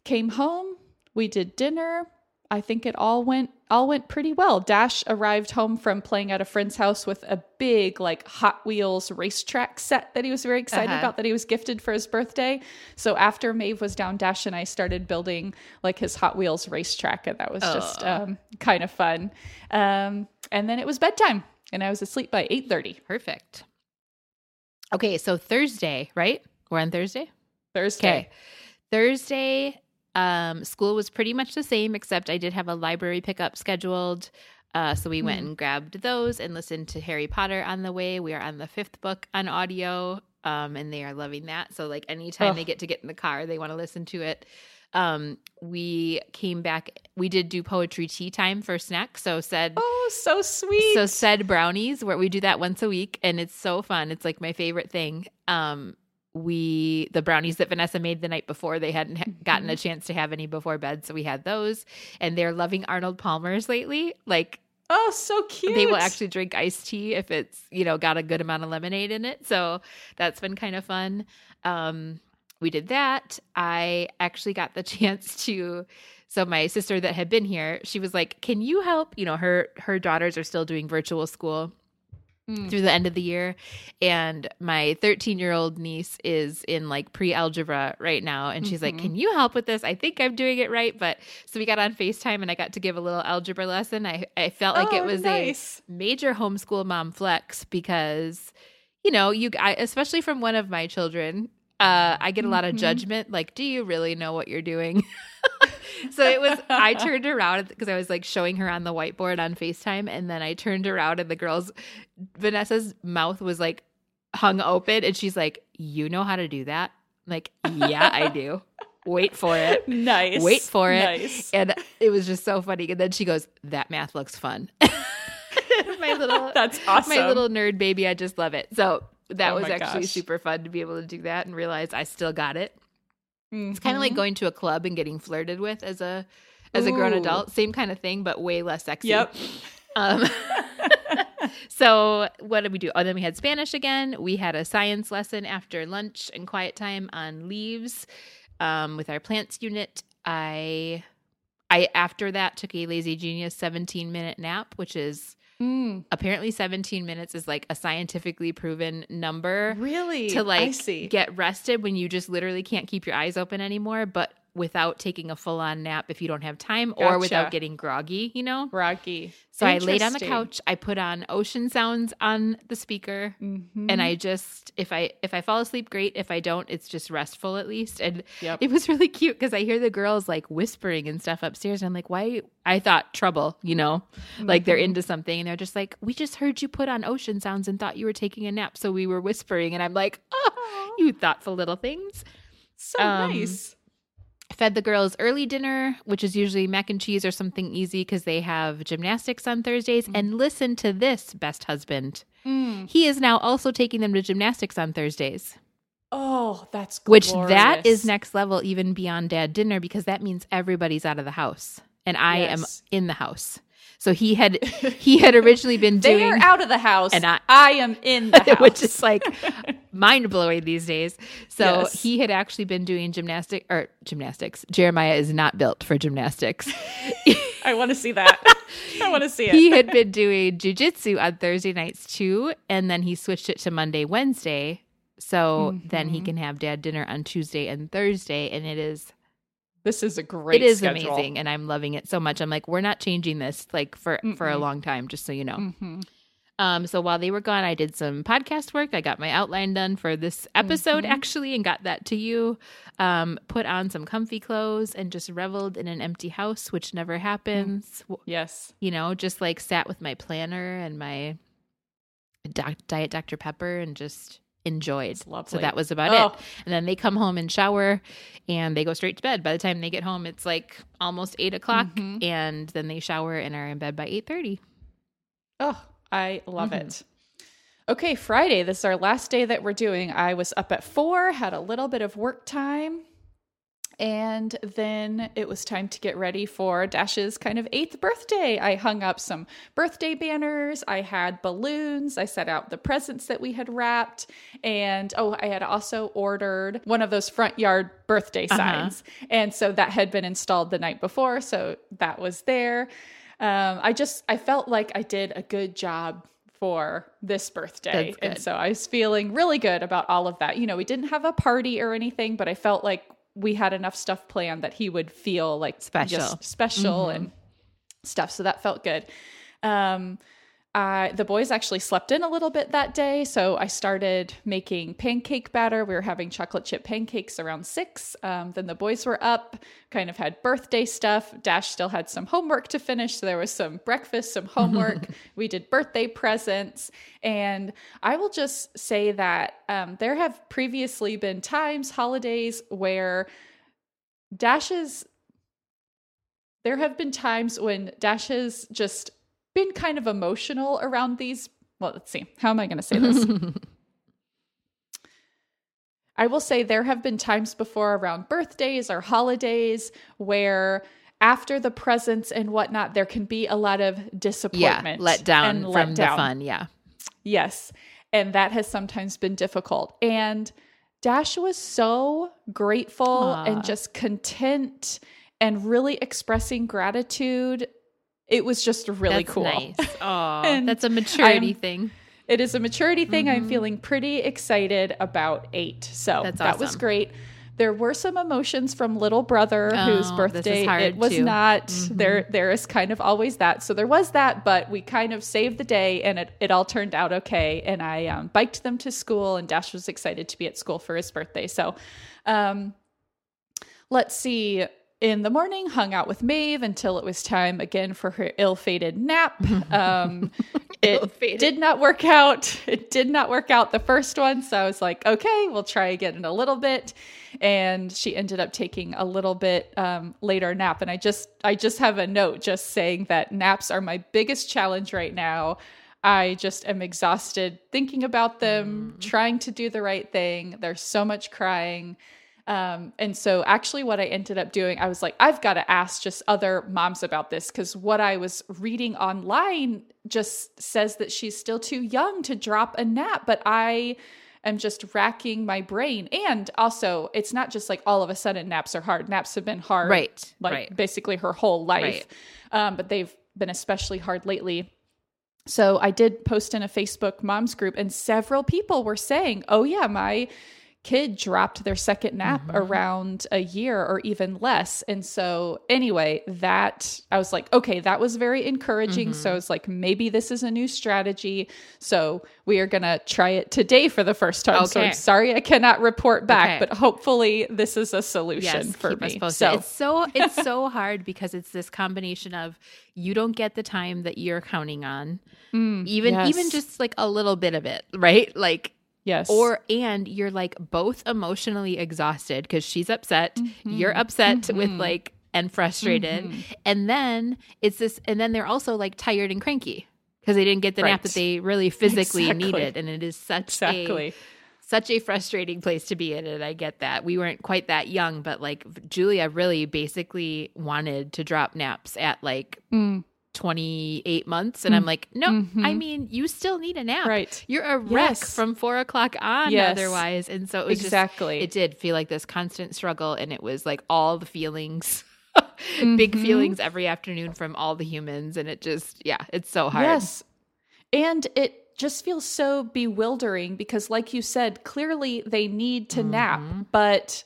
[0.05, 0.77] came home.
[1.15, 2.07] We did dinner.
[2.53, 4.61] I think it all went all went pretty well.
[4.61, 9.11] Dash arrived home from playing at a friend's house with a big like Hot Wheels
[9.11, 10.99] racetrack set that he was very excited Uh-huh.
[10.99, 12.61] about that he was gifted for his birthday.
[12.97, 17.27] So after Maeve was down, Dash and I started building like his Hot Wheels racetrack,
[17.27, 19.31] and that was just um, kind of fun.
[19.71, 21.43] Um, and then it was bedtime,
[21.73, 23.65] and I was asleep by eight thirty Perfect.
[24.95, 26.43] Okay, so Thursday, right?
[26.69, 27.31] We're on Thursday?
[27.75, 28.09] Thursday.
[28.09, 28.31] Okay.
[28.91, 29.81] Thursday,
[30.15, 34.31] um, school was pretty much the same, except I did have a library pickup scheduled.
[34.75, 38.21] Uh, so we went and grabbed those and listened to Harry Potter on the way.
[38.21, 41.75] We are on the fifth book on audio, um, and they are loving that.
[41.75, 42.57] So like anytime Ugh.
[42.57, 44.47] they get to get in the car, they want to listen to it.
[44.95, 46.91] Um, we came back.
[47.17, 49.17] We did do poetry tea time for snack.
[49.19, 50.95] So said Oh, so sweet.
[50.95, 54.11] so said brownies where we do that once a week and it's so fun.
[54.11, 55.27] It's like my favorite thing.
[55.49, 55.97] Um
[56.35, 60.07] we the brownies that Vanessa made the night before they hadn't ha- gotten a chance
[60.07, 61.85] to have any before bed so we had those
[62.21, 64.15] and they're loving Arnold Palmer's lately.
[64.25, 64.61] Like
[64.93, 65.75] oh, so cute.
[65.75, 68.69] they will actually drink iced tea if it's, you know, got a good amount of
[68.69, 69.47] lemonade in it.
[69.47, 69.81] So
[70.17, 71.25] that's been kind of fun.
[71.65, 72.21] Um,
[72.61, 73.39] we did that.
[73.57, 75.87] I actually got the chance to
[76.29, 79.37] so my sister that had been here, she was like, "Can you help?" You know,
[79.37, 81.73] her her daughters are still doing virtual school
[82.53, 82.71] Mm.
[82.71, 83.55] through the end of the year,
[84.01, 88.83] and my 13 year old niece is in like pre algebra right now, and she's
[88.83, 89.01] like, Mhm.
[89.03, 89.85] "Can you help with this?
[89.85, 92.73] I think I'm doing it right." But so we got on Facetime, and I got
[92.75, 94.05] to give a little algebra lesson.
[94.07, 95.83] I I felt like it Oh, was nice.
[95.89, 98.53] a major homeschool mom flex because
[99.05, 101.49] you know you I, especially from one of my children
[101.83, 102.79] uh i get a lot of Mhm.
[102.79, 105.03] judgment like do you really know what you're doing
[106.11, 109.39] so it was i turned around because i was like showing her on the whiteboard
[109.39, 111.71] on facetime and then i turned around and the girl's
[112.39, 113.83] vanessa's mouth was like
[114.35, 116.91] hung open and she's like you know how to do that
[117.27, 118.63] I'm like yeah i do
[119.07, 120.41] wait for it Nice.
[120.43, 121.03] Wait for it.
[121.05, 121.51] Nice.
[121.53, 124.71] and it was just so funny and then she goes that math looks fun
[126.01, 127.17] my little That's awesome.
[127.17, 128.07] my little nerd baby.
[128.09, 128.69] I just love it.
[128.75, 129.05] So
[129.35, 130.11] that Oh was actually gosh.
[130.11, 132.77] super fun to be able to do that and realize I still got it.
[133.51, 136.27] It's kind of like going to a club and getting flirted with as a
[136.75, 137.51] as a grown adult.
[137.51, 139.09] Same kind of thing, but way less sexy.
[139.09, 139.35] Yep.
[139.97, 140.25] Um,
[141.69, 142.91] so what did we do?
[142.95, 144.17] Oh, then we had Spanish again.
[144.19, 148.07] We had a science lesson after lunch and quiet time on leaves
[148.61, 150.03] um, with our plants unit.
[150.25, 151.05] I
[151.71, 157.07] I after that took a lazy genius 17 minute nap, which is Mm, apparently 17
[157.07, 160.29] minutes is like a scientifically proven number really?
[160.31, 160.75] to like
[161.09, 165.31] get rested when you just literally can't keep your eyes open anymore but without taking
[165.31, 168.69] a full on nap if you don't have time or without getting groggy, you know?
[168.71, 169.33] Rocky.
[169.51, 173.35] So I laid on the couch, I put on ocean sounds on the speaker.
[173.41, 173.87] Mhm.
[173.89, 177.11] And I just if I if I fall asleep great, if I don't it's just
[177.11, 178.01] restful at least.
[178.01, 178.59] And Yep.
[178.61, 181.87] it was really cute cuz I hear the girls like whispering and stuff upstairs and
[181.87, 184.03] I'm like, "Why I thought trouble, you know?
[184.39, 184.85] Like they're Mhm.
[184.85, 187.79] into something and they're just like, "We just heard you put on ocean sounds and
[187.81, 190.95] thought you were taking a nap, so we were whispering." And I'm like, "Oh, Aw,
[190.99, 192.25] you thoughtful little things."
[192.77, 193.77] so um, nice.
[194.53, 198.25] Fed the girls early dinner, which is usually mac and cheese or something easy because
[198.25, 200.09] they have gymnastics on Thursdays.
[200.15, 202.25] And listen to this, best husband.
[202.45, 202.89] Mm.
[202.89, 205.59] He is now also taking them to gymnastics on Thursdays,
[206.15, 211.07] Oh, that's which that is next level, even beyond dad dinner, because that means everybody's
[211.07, 213.61] out of the house and I am in the house.
[214.03, 217.25] So he had he had originally been doing They are out of the house, and
[217.25, 218.59] I- I, am in the house.
[218.59, 219.23] which is like
[219.93, 221.17] mind blowing these days.
[221.49, 222.03] So Yes.
[222.03, 224.67] he had actually been doing gymnastic or gymnastics.
[224.73, 226.69] Jeremiah is not built for gymnastics.
[227.65, 228.41] I want to see that.
[229.01, 229.55] I want to see it.
[229.55, 233.71] he had been doing jujitsu on Thursday nights too, and then he switched it to
[233.71, 234.83] Monday, Wednesday.
[235.21, 235.87] So mm-hmm.
[235.91, 239.13] then he can have dad dinner on Tuesday and Thursday, and it is
[239.85, 240.63] this is a great.
[240.63, 241.13] it is schedule.
[241.13, 242.41] amazing, and I'm loving it so much.
[242.41, 245.45] I'm like, we're not changing this like for for a long time, just so you
[245.45, 245.57] know.
[245.57, 246.05] Mhm.
[246.59, 248.91] Um, so while they were gone, I did some podcast work.
[248.93, 251.09] I got my outline done for this episode Mhm.
[251.09, 252.59] actually, and got that to you.
[253.01, 257.19] Um, put on some comfy clothes and just reveled in an empty house, which never
[257.19, 258.05] happens.
[258.09, 258.75] W- Yes.
[258.81, 261.39] You know, just like sat with my planner and my
[262.53, 265.17] doc- diet Dr Pepper and just enjoyed.
[265.19, 266.35] So that was about Oh.
[266.35, 266.41] it.
[266.67, 268.01] And then they come home and shower,
[268.49, 269.43] and they go straight to bed.
[269.43, 272.23] By the time they get home, it's like almost eight o'clock, Mhm.
[272.23, 274.61] and then they shower and are in bed by eight thirty.
[275.61, 276.81] Oh, I love Mhm.
[276.81, 277.03] it.
[277.89, 278.63] Okay, Friday.
[278.63, 280.13] This is our last day that we're doing.
[280.13, 283.01] I was up at four, had a little bit of work time,
[284.03, 288.59] and then it was time to get ready for Dash's kind of eighth birthday.
[288.59, 289.47] I hung up some
[289.77, 294.27] birthday banners, I had balloons, I set out the presents that we had wrapped,
[294.65, 298.57] and oh, I had also ordered one of those front yard birthday Uh-huh.
[298.57, 299.05] signs.
[299.31, 302.89] And so that had been installed the night before, so that was there.
[303.39, 306.27] Um, I just I felt like I did a good job
[306.59, 308.15] for this birthday.
[308.23, 310.59] And so I was feeling really good about all of that.
[310.59, 313.73] You know, we didn't have a party or anything, but I felt like we had
[313.73, 316.19] enough stuff planned that he would feel like Special.
[316.19, 317.15] just special Mhm.
[317.17, 317.33] and
[318.03, 318.31] stuff.
[318.31, 319.07] So that felt good.
[319.63, 320.19] Um,
[320.75, 324.95] I, the boys actually slept in a little bit that day, so I started making
[324.95, 325.85] pancake batter.
[325.85, 328.17] We were having chocolate chip pancakes around six.
[328.23, 331.35] Um, then the boys were up, kind of had birthday stuff.
[331.43, 335.09] Dash still had some homework to finish, so there was some breakfast, some homework.
[335.37, 336.91] we did birthday presents,
[337.23, 343.27] and I will just say that um, there have previously been times, holidays, where
[344.35, 345.05] Dash's
[346.65, 349.11] there have been times when Dash has just
[349.55, 351.49] been kind of emotional around these.
[351.81, 352.27] Well, let's see.
[352.39, 353.27] How am I going to say this?
[356.17, 360.85] I will say there have been times before around birthdays or holidays where
[361.21, 365.01] after the presents and whatnot, there can be a lot of yeah, disappointment.
[365.01, 366.17] let down and from let the down.
[366.17, 366.41] fun.
[366.41, 366.67] Yeah.
[367.23, 367.73] Yes.
[368.13, 369.97] And that has sometimes been difficult.
[370.03, 370.53] And
[371.01, 373.45] Dash was so grateful Aw.
[373.45, 375.01] and just content
[375.41, 377.69] and really expressing gratitude.
[378.33, 379.45] It was just really That's cool.
[379.45, 379.77] Nice.
[380.01, 381.91] Oh, And that's a maturity I'm- thing.
[382.29, 383.29] It is a maturity thing.
[383.29, 383.49] I'm Mhm.
[383.49, 385.85] feeling pretty excited about eight.
[385.93, 387.11] So That's that was great.
[387.59, 391.25] There were some emotions from little brother Oh, whose birthday it was too.
[391.25, 391.67] not.
[391.67, 391.97] Mhm.
[391.99, 393.63] There there is kind of always that.
[393.63, 396.65] So there was that, but we kind of saved the day and it, it all
[396.65, 397.61] turned out okay.
[397.67, 400.79] And I um, biked them to school and Dash was excited to be at school
[400.79, 401.47] for his birthday.
[401.47, 401.75] So
[402.25, 402.73] um
[403.91, 404.65] let's see.
[405.03, 408.97] In the morning, hung out with Maeve until it was time again for her ill-fated
[408.97, 409.35] nap.
[409.73, 410.31] Um,
[410.83, 412.61] it did not work out.
[412.67, 414.43] It did not work out the first one.
[414.43, 416.93] So I was like, okay, we'll try again in a little bit.
[417.41, 420.83] And she ended up taking a little bit um, later nap.
[420.83, 424.51] And I just, I just have a note just saying that naps are my biggest
[424.51, 425.59] challenge right now.
[426.05, 430.57] I just am exhausted thinking about them, trying to do the right thing.
[430.61, 431.97] There's so much crying.
[432.49, 435.71] Um, and so actually what I ended up doing, I was like, I've got to
[435.71, 441.13] ask just other moms about this because what I was reading online just says that
[441.13, 443.97] she's still too young to drop a nap, but I
[444.45, 446.09] am just racking my brain.
[446.29, 449.09] And also, it's not just like all of a sudden naps are hard.
[449.09, 450.35] Naps have been hard, Right.
[450.41, 450.77] like right.
[450.77, 452.07] basically her whole life.
[452.53, 452.67] Right.
[452.67, 454.73] Um, but they've been especially hard lately.
[455.47, 459.65] So I did post in a Facebook moms group, and several people were saying, "Oh
[459.65, 460.29] yeah, my
[460.85, 462.57] kid dropped their second nap Mm-hmm.
[462.57, 464.83] around a year or even less.
[464.89, 469.11] And so, anyway, that I was like, okay, that was very encouraging.
[469.11, 469.21] Mm-hmm.
[469.21, 471.49] So, it's like, maybe this is a new strategy.
[471.79, 474.67] So, we are going to try it today for the first time.
[474.67, 474.89] So, Okay.
[474.89, 476.69] I'm sorry I cannot report back, Okay.
[476.69, 479.21] but hopefully, this is a solution yes, for me.
[479.31, 482.59] So, it's so it's so hard because it's this combination of
[482.95, 485.21] you don't get the time that you're counting on,
[485.53, 486.29] even yes.
[486.29, 488.35] even just like a little bit of it, right?
[488.37, 488.73] Like
[489.05, 489.29] yes.
[489.31, 493.71] or and you're like both emotionally exhausted because she's upset Mm-hmm.
[493.71, 496.31] you're upset with like and frustrated
[496.67, 499.87] and then it's this and then they're also like tired and cranky
[500.21, 502.53] because they didn't get the nap that they really physically Exactly.
[502.53, 504.09] needed and it is such exactly.
[504.09, 504.15] a
[504.61, 507.89] such a frustrating place to be in and i get that we weren't quite that
[507.89, 513.05] young but like julia really basically wanted to drop naps at like Mm.
[513.35, 517.09] 28 months and i'm like no i mean you still need a nap Mm-hmm.
[517.09, 517.45] Right.
[517.49, 518.35] you're a wreck Yes.
[518.35, 519.71] from four o'clock on Yes.
[519.73, 520.29] otherwise.
[520.29, 521.41] And so it was Exactly.
[521.41, 523.15] just, it did feel like this constant struggle.
[523.15, 525.03] And it was like all the feelings,
[525.81, 526.23] big Mm-hmm.
[526.23, 528.37] feelings every afternoon from all the humans.
[528.37, 529.85] And it just, yeah, it's so hard.
[529.87, 530.23] Yes.
[530.93, 536.41] And it just feels so bewildering because like you said, clearly they need to nap,
[536.41, 536.63] Mm-hmm.
[536.71, 537.25] but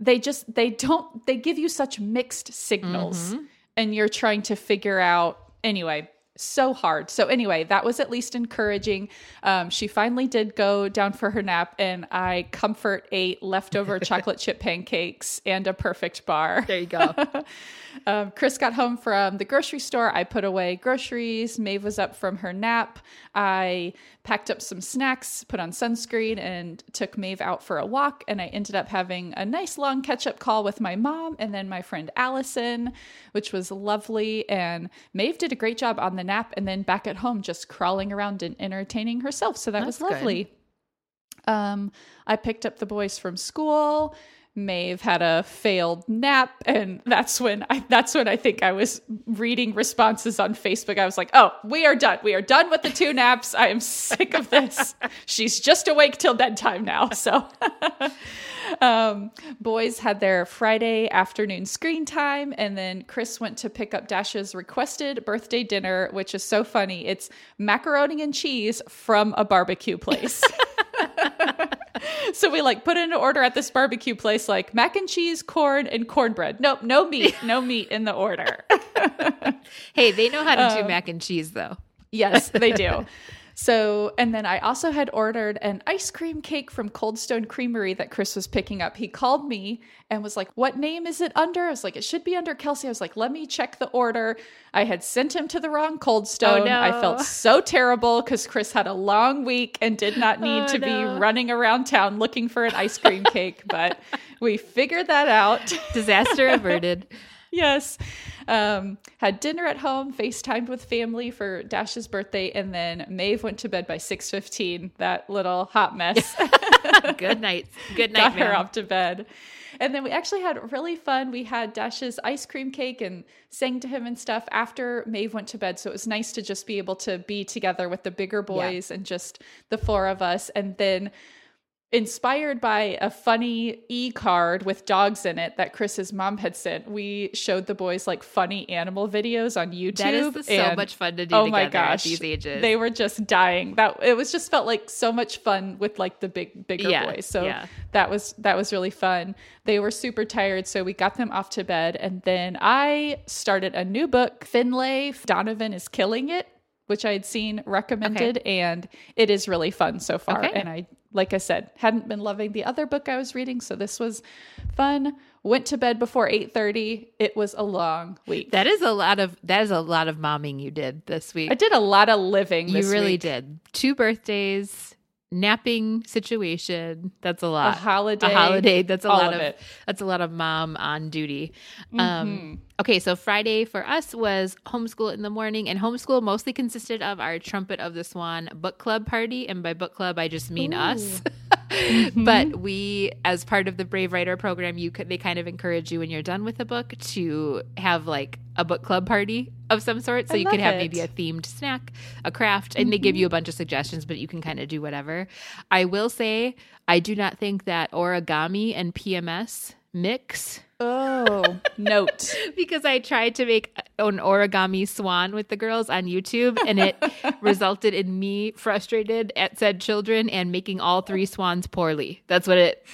[0.00, 3.44] they just they don't they give you such mixed signals Mm-hmm.
[3.76, 8.34] and you're trying to figure out anyway so hard so anyway that was at least
[8.34, 9.08] encouraging
[9.44, 14.36] um, she finally did go down for her nap and i comfort ate leftover chocolate
[14.38, 17.14] chip pancakes and a perfect bar There you go.
[18.06, 20.14] um, Chris got home from the grocery store.
[20.14, 21.58] I put away groceries.
[21.58, 22.98] Maeve was up from her nap.
[23.34, 23.92] I
[24.24, 28.24] packed up some snacks, put on sunscreen, and took Maeve out for a walk.
[28.26, 31.54] And I ended up having a nice long catch up call with my mom and
[31.54, 32.92] then my friend Allison,
[33.32, 34.48] which was lovely.
[34.48, 37.68] And Maeve did a great job on the nap and then back at home just
[37.68, 39.58] crawling around and entertaining herself.
[39.58, 40.16] So that was That's good.
[40.16, 40.52] lovely.
[41.46, 41.92] Um,
[42.26, 44.16] I picked up the boys from school.
[44.56, 49.00] Maeve had a failed nap, and that's when I that's when I think I was
[49.26, 50.98] reading responses on Facebook.
[50.98, 52.18] I was like, "Oh, we are done.
[52.22, 53.54] We are done with the two naps.
[53.54, 54.94] I am sick of this.
[55.26, 57.48] She's just awake till bedtime now." So,
[58.80, 64.06] um, boys had their Friday afternoon screen time, and then Chris went to pick up
[64.06, 67.06] Dash's requested birthday dinner, which is so funny.
[67.06, 67.28] It's
[67.58, 70.42] macaroni and cheese from a barbecue place.
[72.32, 75.42] so we like put in an order at this barbecue place, like mac and cheese,
[75.42, 76.60] corn, and cornbread.
[76.60, 78.64] Nope, no meat, no meat in the order.
[79.94, 81.76] hey, they know how to Um, do mac and cheese, though.
[82.12, 83.04] yes, they do.
[83.56, 87.94] So, and then I also had ordered an ice cream cake from Cold Stone Creamery
[87.94, 88.96] that Chris was picking up.
[88.96, 89.80] He called me
[90.10, 91.62] and was like, What name is it under?
[91.62, 92.88] I was like, It should be under Kelsey.
[92.88, 94.36] I was like, Let me check the order.
[94.72, 96.68] I had sent him to the wrong Cold oh, Stone.
[96.68, 97.00] I no.
[97.00, 100.78] felt so terrible because Chris had a long week and did not need Oh, to
[100.78, 100.86] no.
[100.86, 103.62] be running around town looking for an ice cream cake.
[103.66, 104.00] But
[104.40, 105.72] we figured that out.
[105.92, 107.06] Disaster averted.
[107.54, 107.98] yes.
[108.46, 113.58] Um, had dinner at home, FaceTimed with family for Dash's birthday, and then Maeve went
[113.60, 116.36] to bed by 6.15, that little hot mess.
[117.16, 117.66] Good night.
[117.96, 119.26] Good night, got her off to bed.
[119.80, 121.30] And then we actually had really fun.
[121.30, 125.48] We had Dash's ice cream cake and sang to him and stuff after Maeve went
[125.48, 125.78] to bed.
[125.78, 128.90] So it was nice to just be able to be together with the bigger boys
[128.90, 130.48] and just the four of us.
[130.50, 131.10] And then
[131.94, 137.30] inspired by a funny e-card with dogs in it that Chris's mom had sent, we
[137.32, 139.96] showed the boys like funny animal videos on YouTube.
[139.98, 142.60] That is so much fun to do oh together my at gosh these ages.
[142.60, 146.20] they were just dying that it was just felt like so much fun with like
[146.20, 147.66] the big bigger Yeah, boys so yeah.
[147.92, 149.34] that was that was really fun
[149.64, 153.74] they were super tired so we got them off to bed and then i started
[153.74, 156.48] a new book finlay donovan is killing it
[156.86, 160.52] which i had seen recommended and it is really fun so far Okay.
[160.58, 163.74] and i like i said hadn't been loving the other book i was reading so
[163.74, 164.22] this was
[164.76, 169.18] fun went to bed before 8.30 it was a long week that is a lot
[169.18, 171.50] of that is a lot of momming you did this week.
[171.50, 173.20] i did a lot of living You really week.
[173.20, 173.60] did.
[173.72, 174.94] Two birthdays,
[175.30, 177.12] napping situation.
[177.20, 177.76] That's a lot.
[177.76, 178.82] a holiday A holiday.
[178.82, 179.54] That's a lot of of,
[179.86, 181.52] that's a lot of mom on duty.
[181.92, 182.00] Mm-hmm.
[182.00, 187.02] Um okay, so Friday for us was homeschool in the morning and homeschool mostly consisted
[187.02, 190.50] of our Trumpet of the Swan book club party and by book club I just
[190.50, 191.22] mean us.
[191.74, 192.24] Mm-hmm.
[192.24, 195.90] but we as part of the Brave Writer program you could they kind of encourage
[195.92, 199.82] you when you're done with a book to have like a book club party of
[199.82, 201.10] some sort so I you could have maybe it.
[201.14, 201.20] Mm-hmm.
[201.20, 201.92] a themed snack,
[202.24, 204.68] a craft, and they give you a bunch of suggestions, but you can kind of
[204.68, 205.26] do whatever.
[205.70, 206.54] I will say,
[206.86, 210.60] I do not think that origami and PMS mix.
[210.80, 212.34] Oh, note.
[212.56, 216.96] because I tried to make an origami swan with the girls on YouTube and it
[217.40, 222.22] resulted in me frustrated at said children and making all three swans poorly.
[222.26, 222.84] That's what it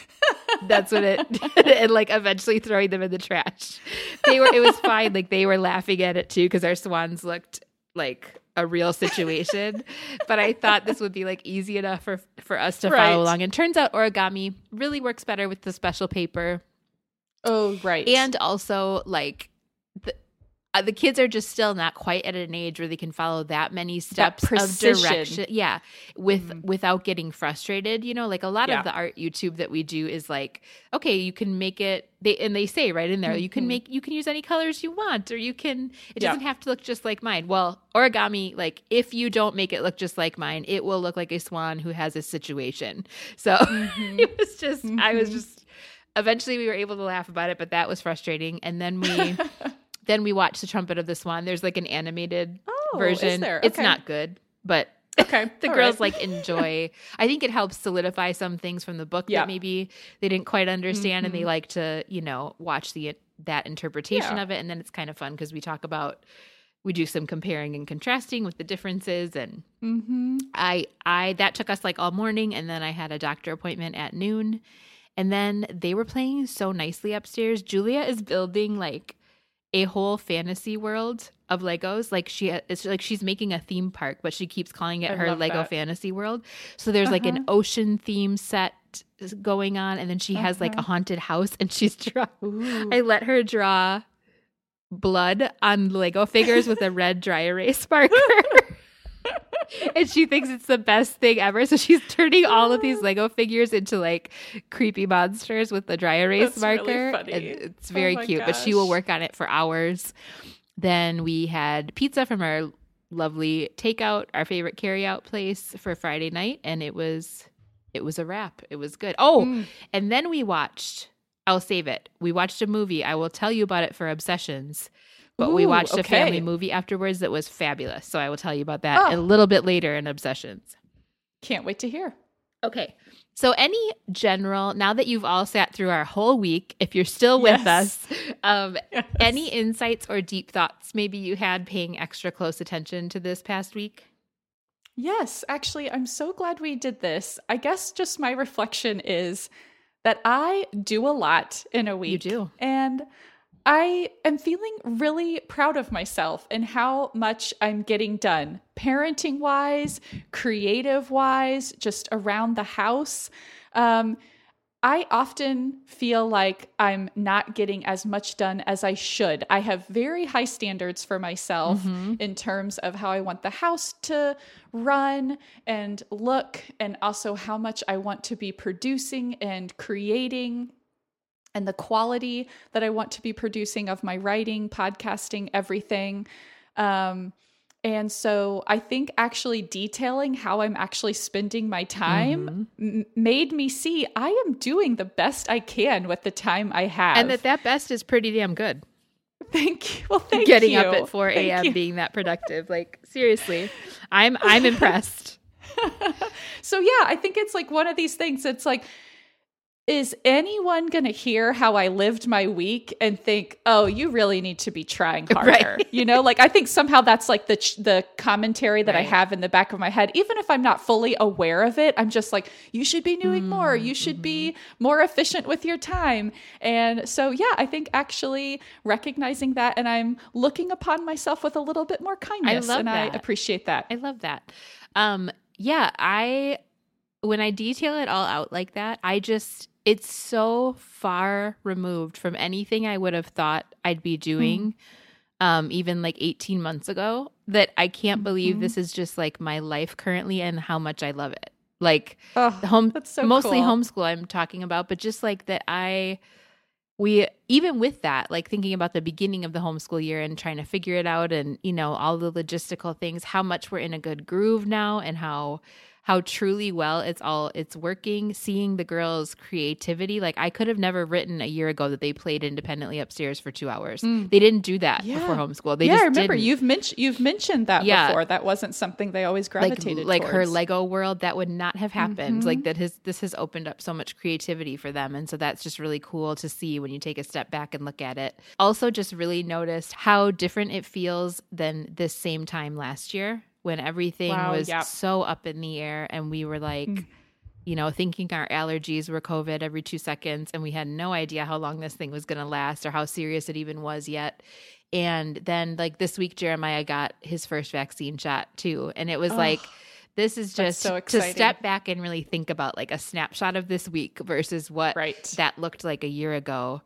[0.69, 1.27] that's what it
[1.67, 3.81] and like eventually throwing them in the trash.
[4.27, 7.25] They were it was fine like they were laughing at it too because our swans
[7.25, 9.83] looked like a real situation.
[10.29, 13.09] but I thought this would be like easy enough for for us to Right.
[13.11, 13.43] follow along.
[13.43, 16.63] And turns out origami really works better with the special paper
[17.45, 18.07] Oh, right.
[18.09, 19.49] and also like
[20.03, 20.15] the,
[20.73, 23.43] uh, the kids are just still not quite at an age where they can follow
[23.45, 25.81] that many steps of direction yeah
[26.17, 26.65] with Mhm.
[26.65, 28.79] without getting frustrated you know like a lot Yeah.
[28.79, 30.61] of the art youtube that we do is like
[30.95, 33.69] okay you can make it they and they say right in there you can Mhm.
[33.69, 36.69] make you can use any colors you want or you can it doesn't have to
[36.69, 40.39] look just like mine well origami like if you don't make it look just like
[40.39, 43.05] mine it will look like a swan who has a situation
[43.37, 44.21] so Mhm.
[44.21, 45.33] it was just i was Mhm.
[45.33, 45.60] just
[46.17, 49.37] eventually we were able to laugh about it but that was frustrating and then we
[50.07, 53.41] then we watched the trumpet of the swan there's like an animated oh, version Is
[53.41, 53.61] there?
[53.63, 54.89] it's not good but
[55.21, 55.51] Okay.
[55.61, 56.13] the all girls right.
[56.15, 59.41] like enjoy i think it helps solidify some things from the book Yeah.
[59.41, 59.91] that maybe
[60.21, 61.47] they didn't quite understand and they Mhm.
[61.47, 64.43] like to you know watch the that interpretation Yeah.
[64.43, 66.25] of it and then it's kind of fun because we talk about
[66.83, 70.39] we do some comparing and contrasting with the differences and Mhm.
[70.55, 73.95] I I that took us like all morning and then I had a doctor appointment
[73.97, 74.61] at noon.
[75.21, 77.61] And then they were playing so nicely upstairs.
[77.61, 79.17] Julia is building like
[79.75, 82.11] a whole fantasy world of Legos.
[82.11, 85.17] Like she it's like she's making a theme park, but she keeps calling it I
[85.17, 85.69] her Lego that.
[85.69, 86.43] fantasy world.
[86.79, 87.59] So there's like an Uh-huh.
[87.59, 88.73] ocean theme set
[89.43, 90.87] going on and then she has like a Uh-huh.
[90.93, 92.89] haunted house and she's draw Ooh.
[92.91, 94.01] I let her draw
[94.91, 98.15] blood on Lego figures with a red dry erase marker.
[99.97, 101.65] and she thinks it's the best thing ever.
[101.67, 104.31] So she's turning all of these Lego figures into like
[104.71, 107.13] creepy monsters with the dry erase That's really marker.
[107.19, 107.33] funny.
[107.33, 110.13] And it's Oh very my cute, but she will work on it for hours.
[110.77, 112.71] Then we had pizza from our
[113.11, 117.45] lovely takeout, our favorite carryout place for Friday night, and it was
[117.93, 118.63] it was a wrap.
[118.71, 119.15] It was good.
[119.19, 119.65] Oh, Mm.
[119.93, 121.09] and then we watched,
[121.47, 122.09] I'll save it.
[122.21, 123.03] We watched a movie.
[123.03, 124.91] I will tell you about it for Obsessions.
[125.41, 128.07] But we Ooh, watched a family movie afterwards that was fabulous.
[128.07, 129.17] So I will tell you about that Oh.
[129.17, 130.77] a little bit later in Obsessions.
[131.43, 132.15] Can't wait to hear.
[132.63, 132.95] Okay.
[133.35, 137.41] So, any general, now that you've all sat through our whole week, if you're still
[137.41, 138.07] with Yes.
[138.11, 139.07] us, um, Yes.
[139.19, 143.75] any insights or deep thoughts maybe you had paying extra close attention to this past
[143.75, 144.05] week?
[144.95, 147.39] Yes, actually, I'm so glad we did this.
[147.49, 149.49] I guess just my reflection is
[150.05, 152.11] that I do a lot in a week.
[152.25, 152.51] You do.
[152.59, 153.03] And
[153.67, 160.01] I am feeling really proud of myself and how much I'm getting done, parenting wise,
[160.33, 163.31] creative wise, just around the house.
[163.75, 164.17] Um,
[164.83, 169.45] I often feel like I'm not getting as much done as I should.
[169.51, 172.19] I have very high standards for myself Mhm.
[172.19, 174.39] in terms of how I want the house to
[174.73, 175.37] run
[175.67, 180.71] and look, and also how much I want to be producing and creating,
[181.55, 186.27] and the quality that I want to be producing of my writing, podcasting, everything.
[186.77, 187.33] Um,
[187.83, 192.99] and so I think actually detailing how I'm actually spending my time Mm-hmm.
[193.01, 196.87] m- made me see I am doing the best I can with the time I
[196.87, 197.17] have.
[197.17, 198.83] And that that best is pretty damn good.
[199.53, 200.07] thank you.
[200.11, 200.47] Well, thank you.
[200.47, 200.79] Getting you.
[200.81, 201.73] up at 4 a.m.
[201.73, 202.69] being that productive.
[202.69, 203.71] Like, seriously,
[204.13, 205.39] I'm I'm impressed.
[206.63, 208.45] so yeah, I think it's like one of these things.
[208.45, 208.85] It's like,
[209.87, 214.41] is anyone going to hear how I lived my week and think, "Oh, you really
[214.41, 215.51] need to be trying harder"?
[215.51, 215.87] Right.
[215.91, 219.33] You know, like I think somehow that's like the ch- the commentary that I have
[219.33, 221.95] in the back of my head, even if I'm not fully aware of it.
[221.97, 223.75] I'm just like, you should be doing more.
[223.75, 224.85] You should be Mm-hmm.
[224.85, 226.31] more efficient with your time.
[226.61, 231.61] And so, yeah, I think actually recognizing that, and I'm looking upon myself with a
[231.61, 233.87] little bit more kindness, love and I appreciate that.
[233.91, 234.53] I love that.
[234.95, 236.59] Um, yeah, I
[237.23, 242.37] when I detail it all out like that, I just it's so far removed from
[242.37, 244.75] anything I would have thought I'd be doing
[245.41, 248.61] um even like 18 months ago that I can't believe Mhm.
[248.61, 251.51] this is just like my life currently and how much I love it.
[251.81, 253.69] Like Oh, home so mostly cool.
[253.71, 256.19] homeschool I'm talking about, but just like that I
[256.99, 260.59] we even with that, like thinking about the beginning of the homeschool year and trying
[260.59, 263.95] to figure it out and you know all the logistical things, how much we're in
[263.95, 265.61] a good groove now and how
[266.03, 270.79] how truly well it's all it's working seeing the girls creativity like i could have
[270.79, 274.61] never written a year ago that they played independently upstairs for two hours they didn't
[274.61, 275.19] do that Yeah.
[275.19, 276.47] before homeschool they yeah, just I remember didn't.
[276.47, 278.09] you've mentioned you've mentioned that Yeah.
[278.09, 278.25] before.
[278.25, 280.43] That wasn't something they always gravitated like her.
[280.43, 280.53] Mm-hmm.
[280.53, 283.93] lego world that would not have happened like that has this has opened up so
[283.93, 287.19] much creativity for them and so that's just really cool to see when you take
[287.19, 291.43] a step back and look at it also just really noticed how different it feels
[291.53, 294.85] than this same time last year when everything Wow, was yep.
[294.85, 297.07] so up in the air and we were like Mm.
[297.67, 301.45] you know, thinking our allergies were COVID every two seconds, and we had no idea
[301.45, 304.43] how long this thing was going to last or how serious it even was yet.
[304.95, 309.33] And then, like this week, Jeremiah got his first vaccine shot too, and it was
[309.33, 309.61] like,
[310.17, 313.69] this is just so to step back and really think about like a snapshot of
[313.69, 315.23] this week versus what Right.
[315.37, 316.81] that looked like a year ago.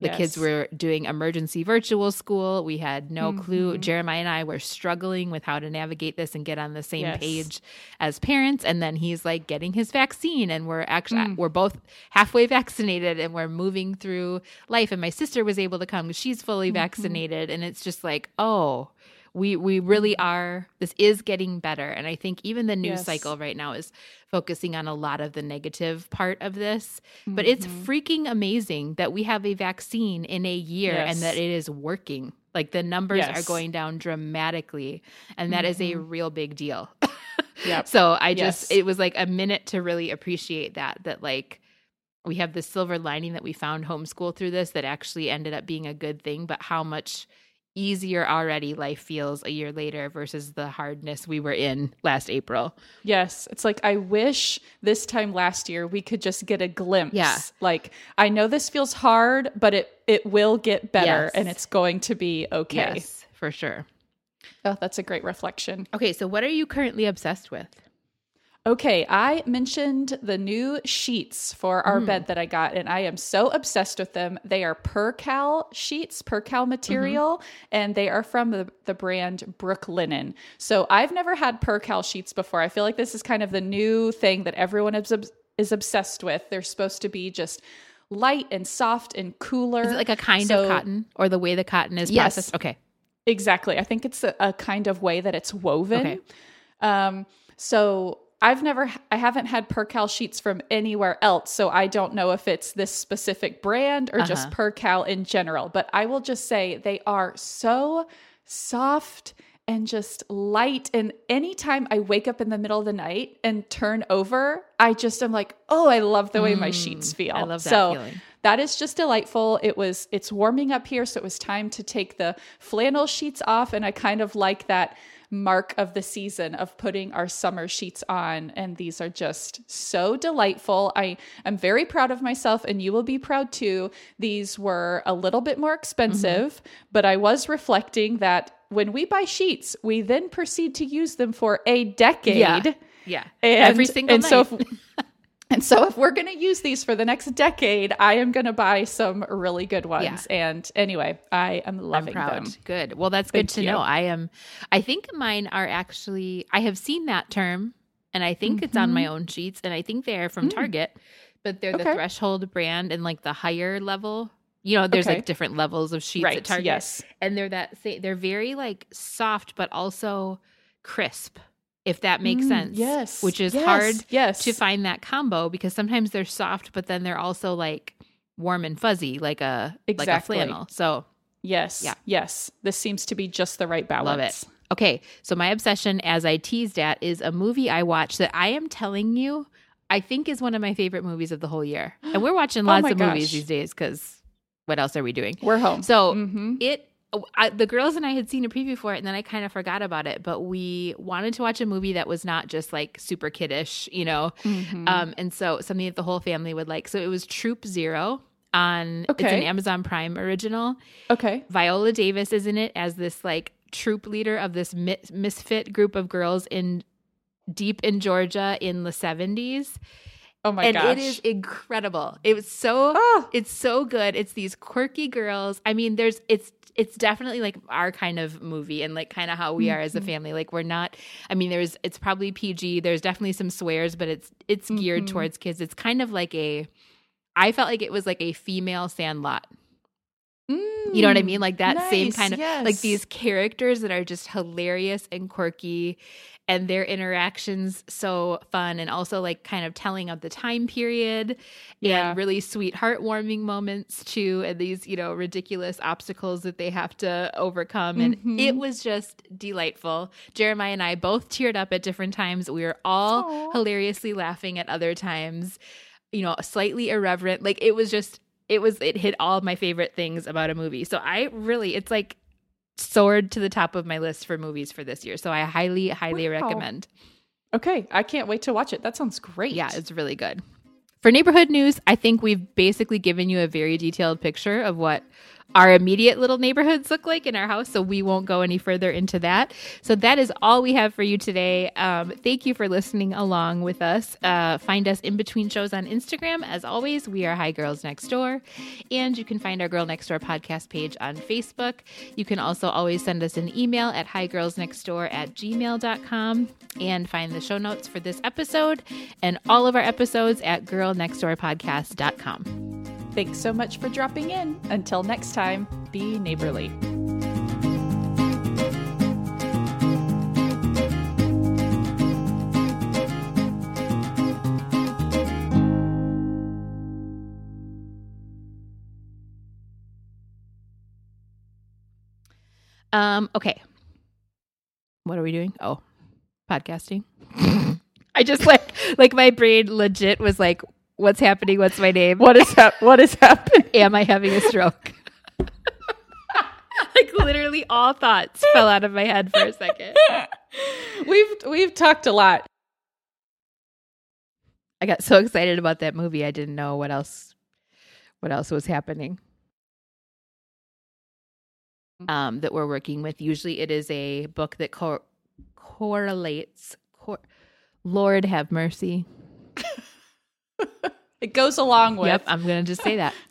[0.00, 2.62] The kids were doing emergency virtual school.
[2.64, 3.72] We had no clue.
[3.72, 3.80] Mm-hmm.
[3.80, 7.00] Jeremiah and I were struggling with how to navigate this and get on the same
[7.06, 7.18] Yes.
[7.18, 7.60] page
[7.98, 8.64] as parents.
[8.64, 11.36] And then he's like getting his vaccine, and we're actually Mm.
[11.36, 11.80] we're both
[12.10, 14.92] halfway vaccinated, and we're moving through life.
[14.92, 16.74] And my sister was able to come; she's fully Mm-hmm.
[16.74, 18.90] vaccinated, and it's just like, oh,
[19.38, 20.22] we we really Mm-hmm.
[20.22, 20.68] are.
[20.80, 23.06] This is getting better, and I think even the news Yes.
[23.06, 23.92] cycle right now is
[24.30, 27.00] focusing on a lot of the negative part of this.
[27.34, 27.84] But it's Mm-hmm.
[27.86, 32.32] freaking amazing that we have a vaccine in a year and that it is working.
[32.54, 35.02] Like the numbers are going down dramatically,
[35.36, 36.08] and that is a Mm-hmm.
[36.10, 36.88] real big deal.
[37.64, 37.86] Yep.
[37.88, 38.70] So I just, Yes.
[38.70, 41.60] it was like a minute to really appreciate that, that like
[42.24, 45.66] we have this silver lining that we found homeschool through this that actually ended up
[45.66, 47.26] being a good thing, but how much
[47.74, 52.76] easier already life feels a year later versus the hardness we were in last April.
[53.02, 57.14] Yes, it's like I wish this time last year we could just get a glimpse.
[57.14, 57.38] Yeah.
[57.60, 61.30] Like I know this feels hard, but it it will get better Yes.
[61.34, 62.94] and it's going to be okay.
[62.96, 63.86] Yes, for sure.
[64.64, 65.86] Oh, that's a great reflection.
[65.94, 67.68] Okay, so what are you currently obsessed with?
[68.66, 73.16] Okay, I mentioned the new sheets for our bed that I got, and I am
[73.16, 74.38] so obsessed with them.
[74.44, 77.40] They are percale sheets, percale material,
[77.72, 80.34] and they are from the, the brand Brooklinen.
[80.58, 82.60] So I've never had percale sheets before.
[82.60, 85.14] I feel like this is kind of the new thing that everyone is,
[85.56, 86.42] is obsessed with.
[86.50, 87.62] They're supposed to be just
[88.10, 89.82] light and soft and cooler.
[89.82, 92.34] Is it like a kind So- of cotton or the way the cotton is Yes.
[92.34, 92.54] processed?
[92.54, 92.76] Okay.
[93.24, 93.78] Exactly.
[93.78, 96.00] I think it's a, a kind of way that it's woven.
[96.00, 96.18] Okay.
[96.82, 97.24] Um,
[97.56, 101.50] so I've never, I haven't had percale sheets from anywhere else.
[101.52, 104.54] So I don't know if it's this specific brand or just Uh-huh.
[104.54, 105.68] percale in general.
[105.68, 108.06] But I will just say they are so
[108.44, 109.34] soft
[109.66, 110.88] and just light.
[110.94, 114.94] And anytime I wake up in the middle of the night and turn over, I
[114.94, 117.34] just am like, oh, I love the way my sheets feel.
[117.34, 118.20] Mm, I love that so feeling.
[118.42, 119.58] that is just delightful.
[119.62, 123.42] It was it's warming up here, so it was time to take the flannel sheets
[123.46, 124.96] off, and I kind of like that
[125.30, 130.16] mark of the season of putting our summer sheets on and these are just so
[130.16, 135.02] delightful i am very proud of myself and you will be proud too these were
[135.06, 136.68] a little bit more expensive mm-hmm.
[136.92, 141.32] but i was reflecting that when we buy sheets we then proceed to use them
[141.32, 142.62] for a decade Yeah.
[143.06, 143.24] Yeah.
[143.42, 144.28] and, Every single and night.
[144.28, 144.52] so if,
[145.50, 148.46] and so if we're going to use these for the next decade i am going
[148.46, 152.94] to buy some really good ones and anyway i am loving them Good.
[152.94, 153.70] Well, that's Thank good to you.
[153.70, 153.78] know.
[153.78, 154.30] I am.
[154.70, 156.46] I think mine are actually.
[156.52, 157.72] I have seen that term,
[158.12, 160.94] and I think it's on my own sheets, and I think they are from Target,
[161.42, 161.86] but they're the Mm-hmm.
[161.86, 161.90] Mm.
[161.90, 161.96] Okay.
[161.96, 164.30] Threshold brand and like the higher level.
[164.62, 165.16] You know, there's Okay.
[165.16, 167.76] like different levels of sheets right at Target, yes and they're that.
[167.82, 170.40] They're very like soft, but also
[170.82, 171.38] crisp.
[171.88, 172.78] If that makes Mm, sense.
[172.78, 176.86] yes Which is Yes, hard yes to find that combo because sometimes they're soft, but
[176.86, 177.94] then they're also like
[178.36, 180.36] warm and fuzzy, like a like a Exactly.
[180.36, 180.66] flannel.
[180.70, 181.04] So
[181.42, 181.94] yes Yeah.
[182.04, 184.54] yes this seems to be just the right balance Love it.
[184.70, 188.48] Okay, so my obsession, as I teased at, is a movie I watched that I
[188.48, 189.46] am telling you,
[189.88, 191.94] I think is one of my favorite movies of the whole year.
[192.02, 194.18] And we're watching lots my of movies these days because
[194.66, 195.36] what else are we doing?
[195.40, 196.58] we're home So Mhm.
[196.60, 196.86] it,
[197.36, 199.44] I, the girls and I had seen a preview for it, and then I kind
[199.44, 200.22] of forgot about it.
[200.22, 204.04] But we wanted to watch a movie that was not just like super kiddish, you
[204.04, 204.32] know.
[204.42, 204.86] Mhm.
[204.88, 206.86] Um, and so something that the whole family would like.
[206.88, 208.20] So it was Troop Zero
[208.52, 209.06] on.
[209.08, 210.76] It's an Amazon Prime original.
[211.10, 215.72] okay Viola Davis is in it as this like troop leader of this mi- misfit
[215.72, 216.82] group of girls in
[217.52, 219.76] deep in Georgia in the 70s.
[220.44, 222.16] oh my and gosh it is incredible.
[222.24, 223.28] It was so Oh.
[223.32, 224.14] it's so good.
[224.16, 225.60] It's these quirky girls.
[225.66, 229.36] I mean, there's it's it's definitely like our kind of movie and like kind of
[229.36, 230.32] how we are as a family.
[230.32, 230.96] Like we're not
[231.28, 232.80] I mean, there's it's probably PG.
[232.80, 235.08] There's definitely some swears, but it's it's geared Mhm.
[235.08, 235.60] towards kids.
[235.60, 236.66] It's kind of like a
[237.36, 239.46] I felt like it was like a female Sandlot.
[240.50, 241.40] Mm, You know what I mean?
[241.40, 245.98] Like that same kind of like these characters that are just hilarious and quirky
[246.50, 251.36] and their interactions so fun and also like kind of telling of the time period
[251.80, 252.08] Yeah.
[252.08, 256.96] and really sweet heartwarming moments too and these you know ridiculous obstacles that they have
[256.98, 258.40] to overcome and Mhm.
[258.40, 262.78] it was just delightful jeremiah and i both teared up at different times we were
[262.82, 263.50] all Aw.
[263.52, 265.58] hilariously laughing at other times
[266.12, 269.54] you know slightly irreverent like it was just it was it hit all of my
[269.54, 272.16] favorite things about a movie so i really it's like
[272.76, 275.88] soared to the top of my list for movies for this year so i highly
[275.88, 276.40] highly Wow.
[276.40, 276.86] recommend
[277.54, 278.82] Okay, I can't wait to watch it.
[278.82, 279.54] That sounds great.
[279.54, 280.42] yeah, it's really good.
[281.00, 285.02] For neighborhood news, I think we've basically given you a very detailed picture of what
[285.54, 288.90] our immediate little neighborhoods look like in our house, so we won't go any further
[288.90, 289.52] into that.
[289.82, 291.70] So that is all we have for you today.
[291.70, 294.16] Um, thank you for listening along with us.
[294.22, 296.46] Uh, find us in between shows on Instagram.
[296.46, 298.42] As always, we are Hi Girls Next Door,
[298.90, 301.74] and you can find our Girl Next Door podcast page on Facebook.
[302.14, 306.48] You can also always send us an email at higirlsnextdoor at gmail.com
[306.80, 308.82] and find the show notes for this episode
[309.22, 313.07] and all of our episodes at girlnextdoorpodcast.com.
[313.18, 314.60] Thanks so much for dropping in.
[314.70, 316.68] Until next time, be neighborly.
[332.92, 333.60] Um, okay.
[335.02, 335.52] What are we doing?
[335.58, 335.80] Oh,
[336.48, 337.02] podcasting.
[338.14, 340.62] I just like like my brain legit was like,
[340.98, 341.58] what's happening?
[341.58, 342.18] What's my name?
[342.18, 343.66] What is hap- What is happening?
[343.74, 344.92] Am I having a stroke?
[345.40, 349.96] like literally all thoughts fell out of my head for a second.
[351.06, 352.46] We've we've talked a lot.
[354.80, 357.34] I got so excited about that movie I didn't know what else
[358.20, 359.18] what else was happening.
[362.08, 363.20] Um, that we're working with.
[363.20, 365.02] Usually it is a book that co-
[365.56, 367.20] correlates cor-
[367.84, 369.04] Lord have mercy.
[371.20, 372.06] It goes along with.
[372.06, 373.12] Yep, I'm going to just say that.